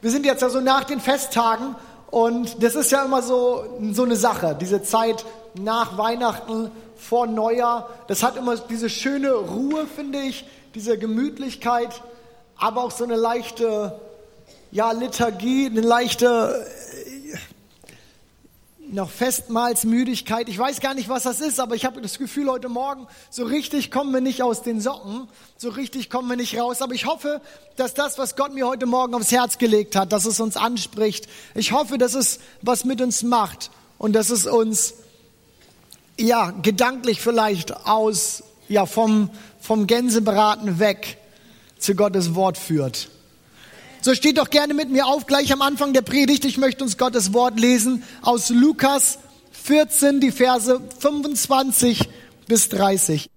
Wir 0.00 0.12
sind 0.12 0.24
jetzt 0.24 0.44
also 0.44 0.60
nach 0.60 0.84
den 0.84 1.00
Festtagen 1.00 1.74
und 2.12 2.62
das 2.62 2.76
ist 2.76 2.92
ja 2.92 3.04
immer 3.04 3.20
so, 3.20 3.64
so 3.90 4.04
eine 4.04 4.14
Sache, 4.14 4.56
diese 4.60 4.80
Zeit 4.80 5.24
nach 5.54 5.98
Weihnachten, 5.98 6.70
vor 6.96 7.26
Neujahr. 7.26 7.90
Das 8.06 8.22
hat 8.22 8.36
immer 8.36 8.56
diese 8.56 8.90
schöne 8.90 9.32
Ruhe, 9.32 9.88
finde 9.88 10.20
ich, 10.20 10.44
diese 10.76 10.98
Gemütlichkeit, 10.98 12.00
aber 12.56 12.84
auch 12.84 12.92
so 12.92 13.02
eine 13.02 13.16
leichte, 13.16 13.98
ja, 14.70 14.92
Liturgie, 14.92 15.66
eine 15.66 15.80
leichte 15.80 16.64
noch 18.92 19.10
Festmahlsmüdigkeit. 19.10 20.48
Ich 20.48 20.58
weiß 20.58 20.80
gar 20.80 20.94
nicht, 20.94 21.08
was 21.08 21.24
das 21.24 21.40
ist, 21.40 21.60
aber 21.60 21.74
ich 21.74 21.84
habe 21.84 22.00
das 22.00 22.18
Gefühl, 22.18 22.50
heute 22.50 22.68
Morgen, 22.68 23.06
so 23.30 23.44
richtig 23.44 23.90
kommen 23.90 24.12
wir 24.12 24.20
nicht 24.20 24.42
aus 24.42 24.62
den 24.62 24.80
Socken, 24.80 25.28
so 25.56 25.68
richtig 25.70 26.10
kommen 26.10 26.28
wir 26.28 26.36
nicht 26.36 26.58
raus. 26.58 26.82
Aber 26.82 26.94
ich 26.94 27.06
hoffe, 27.06 27.40
dass 27.76 27.94
das, 27.94 28.18
was 28.18 28.36
Gott 28.36 28.54
mir 28.54 28.66
heute 28.66 28.86
Morgen 28.86 29.14
aufs 29.14 29.30
Herz 29.30 29.58
gelegt 29.58 29.96
hat, 29.96 30.12
dass 30.12 30.24
es 30.24 30.40
uns 30.40 30.56
anspricht. 30.56 31.28
Ich 31.54 31.72
hoffe, 31.72 31.98
dass 31.98 32.14
es 32.14 32.40
was 32.62 32.84
mit 32.84 33.00
uns 33.00 33.22
macht 33.22 33.70
und 33.98 34.14
dass 34.14 34.30
es 34.30 34.46
uns, 34.46 34.94
ja, 36.18 36.50
gedanklich 36.50 37.20
vielleicht 37.20 37.86
aus, 37.86 38.42
ja, 38.68 38.86
vom, 38.86 39.30
vom 39.60 39.86
Gänsebraten 39.86 40.78
weg 40.78 41.18
zu 41.78 41.94
Gottes 41.94 42.34
Wort 42.34 42.58
führt. 42.58 43.10
So 44.00 44.14
steht 44.14 44.38
doch 44.38 44.50
gerne 44.50 44.74
mit 44.74 44.90
mir 44.90 45.06
auf, 45.06 45.26
gleich 45.26 45.52
am 45.52 45.60
Anfang 45.60 45.92
der 45.92 46.02
Predigt. 46.02 46.44
Ich 46.44 46.56
möchte 46.56 46.84
uns 46.84 46.98
Gottes 46.98 47.32
Wort 47.32 47.58
lesen 47.58 48.04
aus 48.22 48.48
Lukas 48.48 49.18
14, 49.64 50.20
die 50.20 50.30
Verse 50.30 50.80
25 51.00 52.08
bis 52.46 52.68
30. 52.68 53.28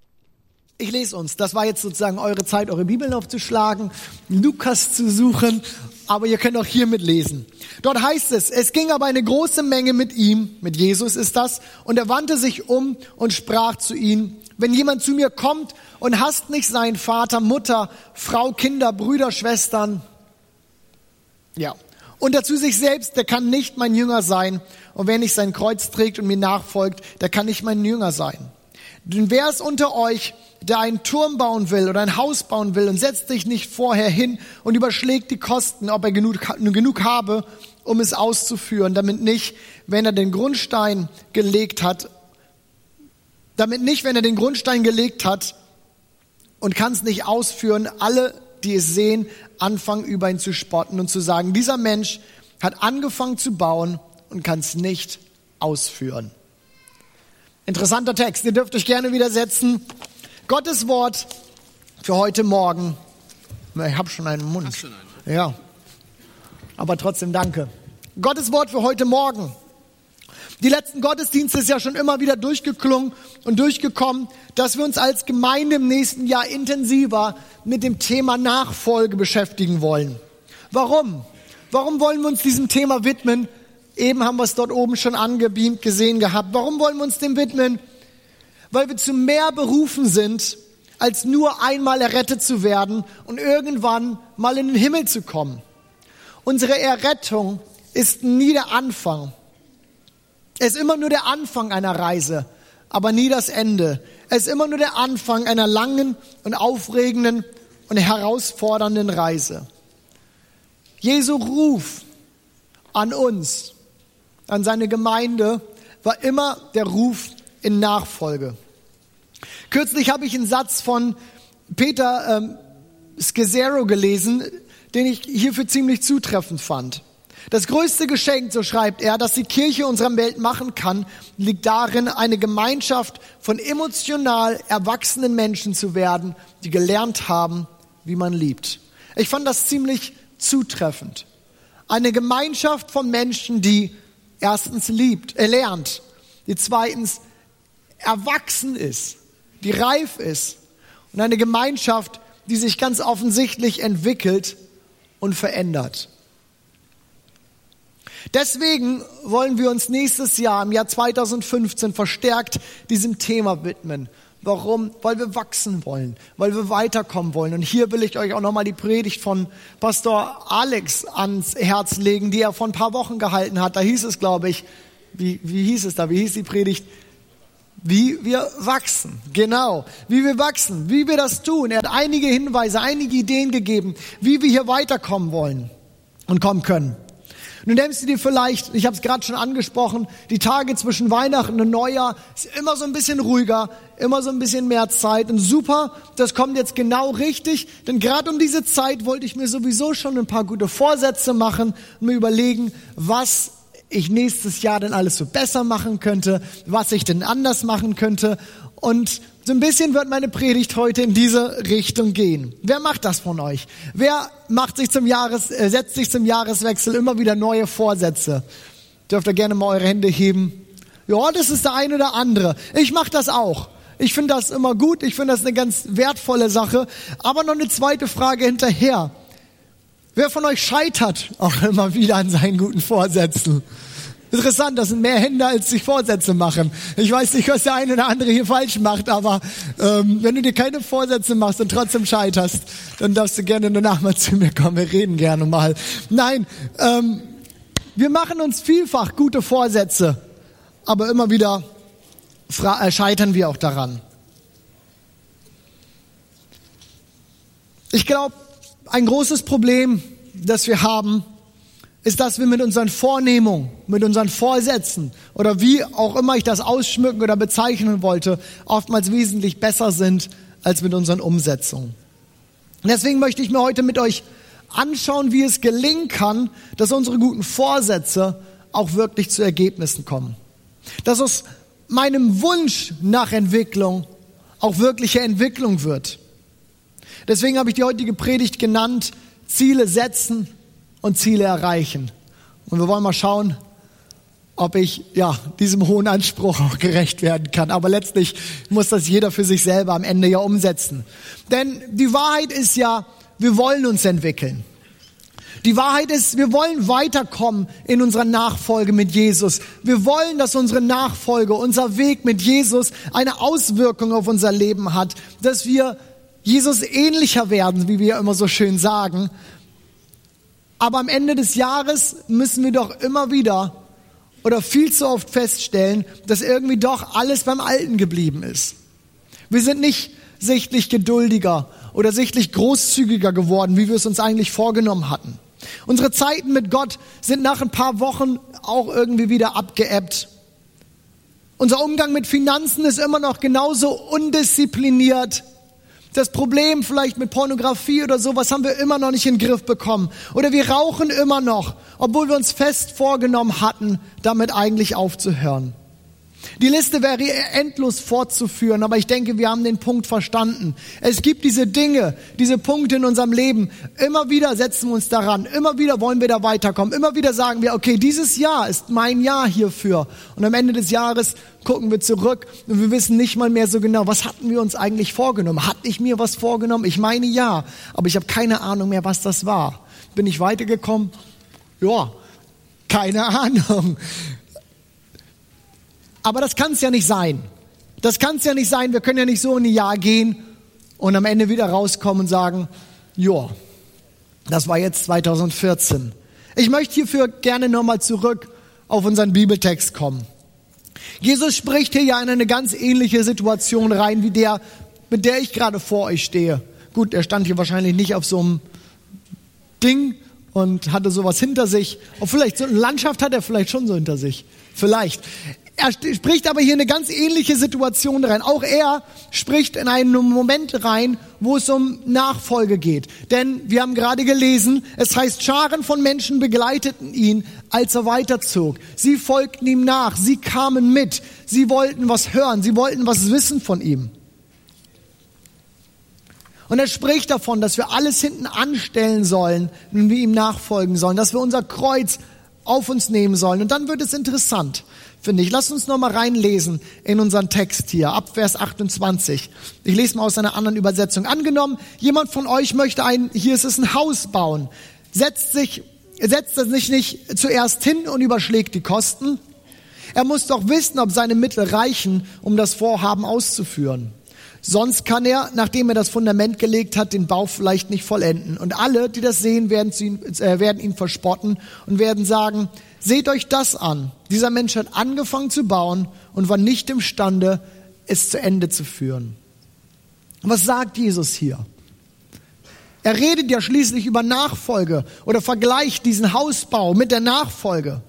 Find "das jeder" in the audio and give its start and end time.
298.90-299.32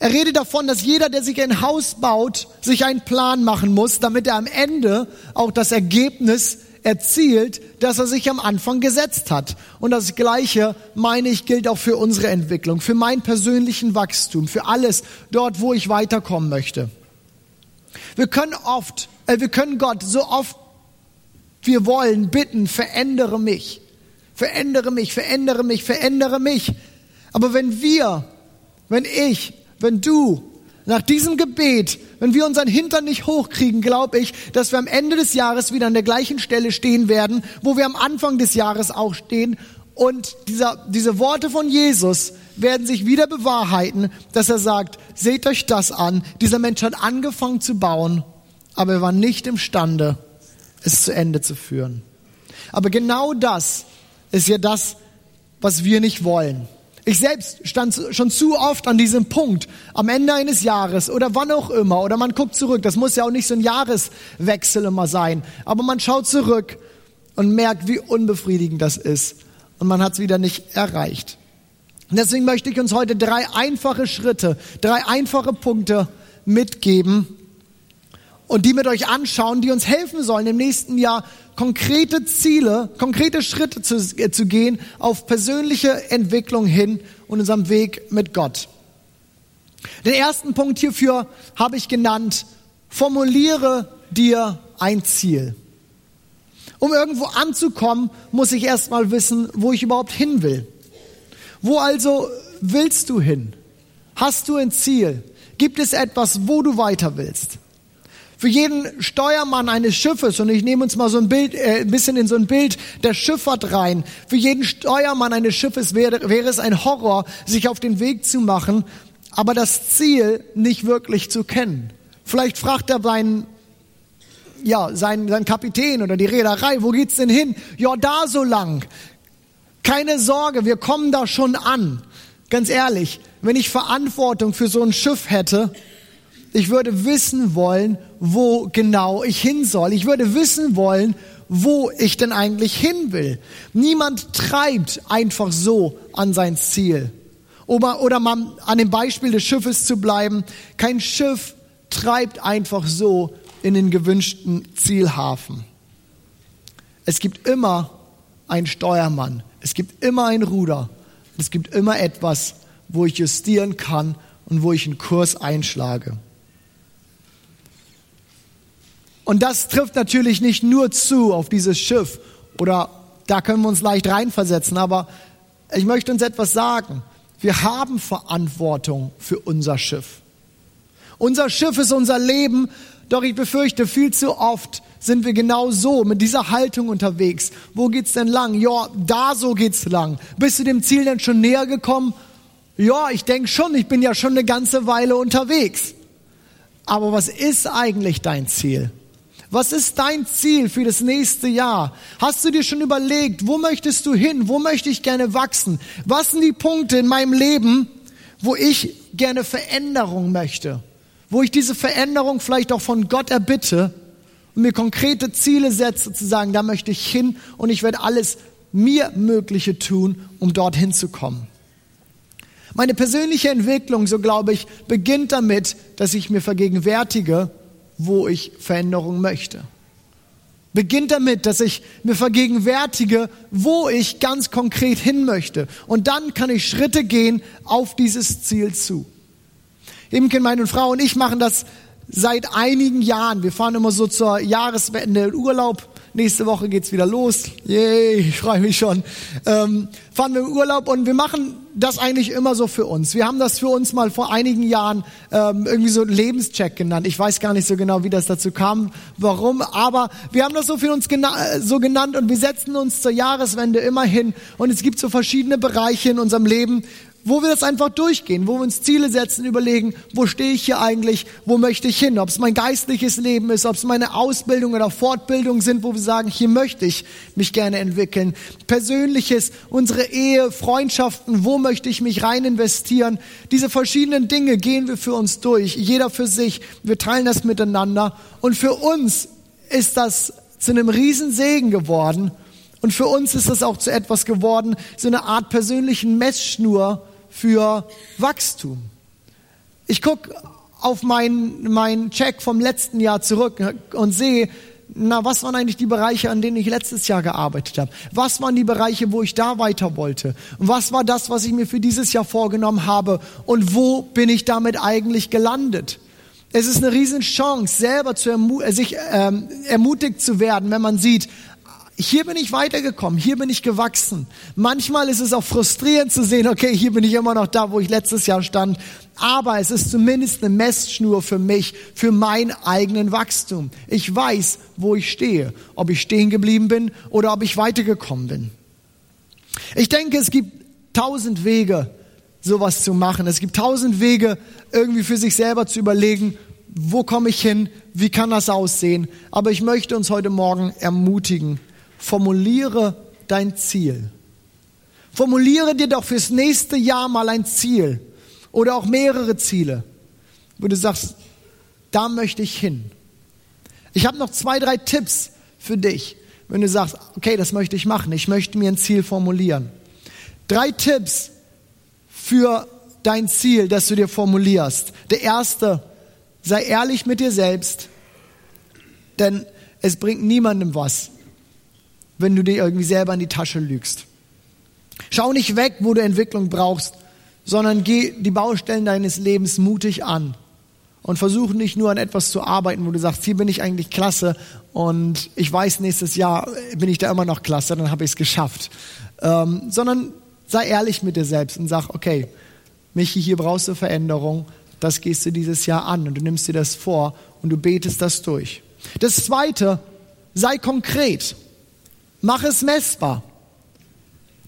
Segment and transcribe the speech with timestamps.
[0.00, 4.00] Er redet davon, dass jeder, der sich ein Haus baut, sich einen Plan machen muss,
[4.00, 9.56] damit er am Ende auch das Ergebnis erzielt, das er sich am Anfang gesetzt hat.
[9.78, 14.64] Und das Gleiche, meine ich, gilt auch für unsere Entwicklung, für meinen persönlichen Wachstum, für
[14.64, 16.88] alles dort, wo ich weiterkommen möchte.
[18.16, 20.56] Wir können oft, äh, wir können Gott so oft
[21.62, 23.80] wir wollen bitten, verändere mich,
[24.34, 26.72] verändere mich, verändere mich, verändere mich.
[27.32, 28.24] Aber wenn wir,
[28.88, 30.42] wenn ich wenn du
[30.86, 35.16] nach diesem Gebet, wenn wir unseren Hintern nicht hochkriegen, glaube ich, dass wir am Ende
[35.16, 38.90] des Jahres wieder an der gleichen Stelle stehen werden, wo wir am Anfang des Jahres
[38.90, 39.56] auch stehen.
[39.94, 45.66] Und dieser, diese Worte von Jesus werden sich wieder bewahrheiten, dass er sagt, seht euch
[45.66, 48.24] das an, dieser Mensch hat angefangen zu bauen,
[48.74, 50.16] aber er war nicht imstande,
[50.82, 52.02] es zu Ende zu führen.
[52.72, 53.84] Aber genau das
[54.32, 54.96] ist ja das,
[55.60, 56.68] was wir nicht wollen.
[57.04, 61.50] Ich selbst stand schon zu oft an diesem Punkt, am Ende eines Jahres oder wann
[61.50, 65.06] auch immer, oder man guckt zurück, das muss ja auch nicht so ein Jahreswechsel immer
[65.06, 66.78] sein, aber man schaut zurück
[67.36, 69.36] und merkt, wie unbefriedigend das ist.
[69.78, 71.38] Und man hat es wieder nicht erreicht.
[72.10, 76.08] Und deswegen möchte ich uns heute drei einfache Schritte, drei einfache Punkte
[76.44, 77.26] mitgeben
[78.50, 83.42] und die mit euch anschauen, die uns helfen sollen, im nächsten Jahr konkrete Ziele, konkrete
[83.42, 88.66] Schritte zu, äh, zu gehen auf persönliche Entwicklung hin und unserem Weg mit Gott.
[90.04, 92.44] Den ersten Punkt hierfür habe ich genannt,
[92.88, 95.54] formuliere dir ein Ziel.
[96.80, 100.66] Um irgendwo anzukommen, muss ich erstmal wissen, wo ich überhaupt hin will.
[101.62, 102.28] Wo also
[102.60, 103.52] willst du hin?
[104.16, 105.22] Hast du ein Ziel?
[105.56, 107.60] Gibt es etwas, wo du weiter willst?
[108.40, 111.90] Für jeden Steuermann eines Schiffes, und ich nehme uns mal so ein Bild, äh, ein
[111.90, 114.02] bisschen in so ein Bild der Schifffahrt rein.
[114.28, 118.40] Für jeden Steuermann eines Schiffes wäre, wäre es ein Horror, sich auf den Weg zu
[118.40, 118.84] machen,
[119.32, 121.92] aber das Ziel nicht wirklich zu kennen.
[122.24, 123.46] Vielleicht fragt er seinen
[124.64, 127.54] ja, sein, sein Kapitän oder die Reederei, wo geht's denn hin?
[127.76, 128.86] Ja, da so lang.
[129.82, 132.02] Keine Sorge, wir kommen da schon an.
[132.48, 135.74] Ganz ehrlich, wenn ich Verantwortung für so ein Schiff hätte,
[136.52, 139.92] ich würde wissen wollen, wo genau ich hin soll.
[139.92, 141.14] Ich würde wissen wollen,
[141.48, 143.38] wo ich denn eigentlich hin will.
[143.72, 147.10] Niemand treibt einfach so an sein Ziel.
[147.66, 150.44] Oder, oder mal an dem Beispiel des Schiffes zu bleiben.
[150.76, 151.54] Kein Schiff
[151.88, 155.64] treibt einfach so in den gewünschten Zielhafen.
[157.04, 157.90] Es gibt immer
[158.48, 160.88] einen Steuermann, es gibt immer ein Ruder,
[161.38, 162.54] es gibt immer etwas,
[162.88, 164.14] wo ich justieren kann
[164.46, 166.16] und wo ich einen Kurs einschlage.
[169.30, 172.18] Und das trifft natürlich nicht nur zu auf dieses Schiff
[172.58, 172.90] oder
[173.28, 175.06] da können wir uns leicht reinversetzen, aber
[175.72, 177.04] ich möchte uns etwas sagen.
[177.38, 180.20] Wir haben Verantwortung für unser Schiff.
[181.18, 182.70] Unser Schiff ist unser Leben
[183.08, 187.52] doch ich befürchte, viel zu oft sind wir genau so mit dieser Haltung unterwegs.
[187.72, 188.54] Wo geht's denn lang?
[188.54, 190.18] Ja, da so geht's lang.
[190.38, 192.14] Bist du dem Ziel denn schon näher gekommen?
[192.76, 195.94] Ja, ich denke schon, ich bin ja schon eine ganze Weile unterwegs.
[196.84, 198.90] Aber was ist eigentlich dein Ziel?
[199.50, 201.96] Was ist dein Ziel für das nächste Jahr?
[202.20, 204.48] Hast du dir schon überlegt, wo möchtest du hin?
[204.48, 205.80] Wo möchte ich gerne wachsen?
[206.04, 207.88] Was sind die Punkte in meinem Leben,
[208.40, 210.80] wo ich gerne Veränderung möchte?
[211.30, 213.94] wo ich diese Veränderung vielleicht auch von Gott erbitte
[214.54, 218.36] und mir konkrete Ziele setze, zu sagen, da möchte ich hin und ich werde alles
[218.72, 221.46] mir Mögliche tun, um dorthin zu kommen.
[222.74, 227.50] Meine persönliche Entwicklung, so glaube ich, beginnt damit, dass ich mir vergegenwärtige,
[228.02, 229.62] wo ich Veränderung möchte.
[230.72, 235.66] Beginnt damit, dass ich mir vergegenwärtige, wo ich ganz konkret hin möchte.
[235.86, 239.04] Und dann kann ich Schritte gehen auf dieses Ziel zu.
[240.10, 241.66] Imken, meine Frau und ich machen das
[242.08, 243.42] seit einigen Jahren.
[243.42, 245.86] Wir fahren immer so zur Jahreswende in Urlaub.
[246.12, 247.44] Nächste Woche geht's wieder los.
[247.64, 249.04] Yay, ich freue mich schon.
[249.46, 253.14] Ähm, fahren wir in Urlaub und wir machen das eigentlich immer so für uns.
[253.14, 257.06] Wir haben das für uns mal vor einigen Jahren ähm, irgendwie so Lebenscheck genannt.
[257.06, 260.66] Ich weiß gar nicht so genau, wie das dazu kam, warum, aber wir haben das
[260.66, 264.34] so für uns gena äh, so genannt und wir setzen uns zur Jahreswende immer hin
[264.58, 266.82] und es gibt so verschiedene Bereiche in unserem Leben,
[267.24, 270.80] wo wir das einfach durchgehen, wo wir uns Ziele setzen, überlegen, wo stehe ich hier
[270.80, 274.72] eigentlich, wo möchte ich hin, ob es mein geistliches Leben ist, ob es meine Ausbildung
[274.72, 277.04] oder Fortbildung sind, wo wir sagen, hier möchte ich
[277.36, 278.34] mich gerne entwickeln,
[278.66, 283.18] persönliches, unsere Ehe, Freundschaften, wo möchte ich mich rein investieren,
[283.50, 288.16] diese verschiedenen Dinge gehen wir für uns durch, jeder für sich, wir teilen das miteinander.
[288.40, 289.28] Und für uns
[289.68, 292.30] ist das zu einem Riesensegen geworden.
[292.82, 297.88] Und für uns ist das auch zu etwas geworden, so eine Art persönlichen Messschnur, für
[298.18, 298.82] Wachstum.
[299.86, 300.34] Ich gucke
[300.80, 303.60] auf meinen mein Check vom letzten Jahr zurück
[303.92, 304.48] und sehe,
[304.94, 307.90] na, was waren eigentlich die Bereiche, an denen ich letztes Jahr gearbeitet habe?
[308.12, 310.34] Was waren die Bereiche, wo ich da weiter wollte?
[310.58, 313.20] Und was war das, was ich mir für dieses Jahr vorgenommen habe?
[313.46, 316.00] Und wo bin ich damit eigentlich gelandet?
[316.52, 321.28] Es ist eine Riesenchance, selber zu ermu sich ähm, ermutigt zu werden, wenn man sieht,
[322.06, 324.26] hier bin ich weitergekommen, hier bin ich gewachsen.
[324.56, 327.80] Manchmal ist es auch frustrierend zu sehen, okay, hier bin ich immer noch da, wo
[327.80, 328.78] ich letztes Jahr stand,
[329.16, 333.70] aber es ist zumindest eine Messschnur für mich, für mein eigenen Wachstum.
[333.86, 338.50] Ich weiß, wo ich stehe, ob ich stehen geblieben bin oder ob ich weitergekommen bin.
[339.76, 341.90] Ich denke, es gibt tausend Wege,
[342.40, 343.26] sowas zu machen.
[343.26, 344.38] Es gibt tausend Wege,
[344.72, 346.36] irgendwie für sich selber zu überlegen,
[346.74, 349.08] wo komme ich hin, wie kann das aussehen.
[349.30, 351.60] Aber ich möchte uns heute Morgen ermutigen,
[352.00, 352.96] formuliere
[353.28, 354.10] dein Ziel.
[355.12, 358.00] Formuliere dir doch fürs nächste Jahr mal ein Ziel
[358.52, 359.84] oder auch mehrere Ziele,
[360.58, 361.14] wo du sagst,
[361.90, 362.90] da möchte ich hin.
[363.92, 366.16] Ich habe noch zwei, drei Tipps für dich,
[366.48, 369.70] wenn du sagst, okay, das möchte ich machen, ich möchte mir ein Ziel formulieren.
[370.48, 371.30] Drei Tipps
[372.08, 372.66] für
[373.02, 374.92] dein Ziel, das du dir formulierst.
[375.10, 375.82] Der erste,
[376.42, 377.88] sei ehrlich mit dir selbst,
[379.18, 379.44] denn
[379.82, 381.10] es bringt niemandem was,
[382.20, 384.06] wenn du dir irgendwie selber in die Tasche lügst.
[385.10, 386.94] Schau nicht weg, wo du Entwicklung brauchst,
[387.44, 390.34] sondern geh die Baustellen deines Lebens mutig an
[391.02, 393.90] und versuch nicht nur an etwas zu arbeiten, wo du sagst, hier bin ich eigentlich
[393.90, 394.36] klasse
[394.72, 398.16] und ich weiß, nächstes Jahr bin ich da immer noch klasse, dann habe ich es
[398.16, 398.70] geschafft.
[399.22, 400.12] Ähm, sondern
[400.46, 402.28] sei ehrlich mit dir selbst und sag, okay,
[402.94, 404.46] Michi, hier brauchst du Veränderung,
[404.80, 408.02] das gehst du dieses Jahr an und du nimmst dir das vor und du betest
[408.02, 408.62] das durch.
[408.98, 409.78] Das zweite,
[410.34, 411.36] sei konkret.
[412.20, 413.22] Mach es messbar.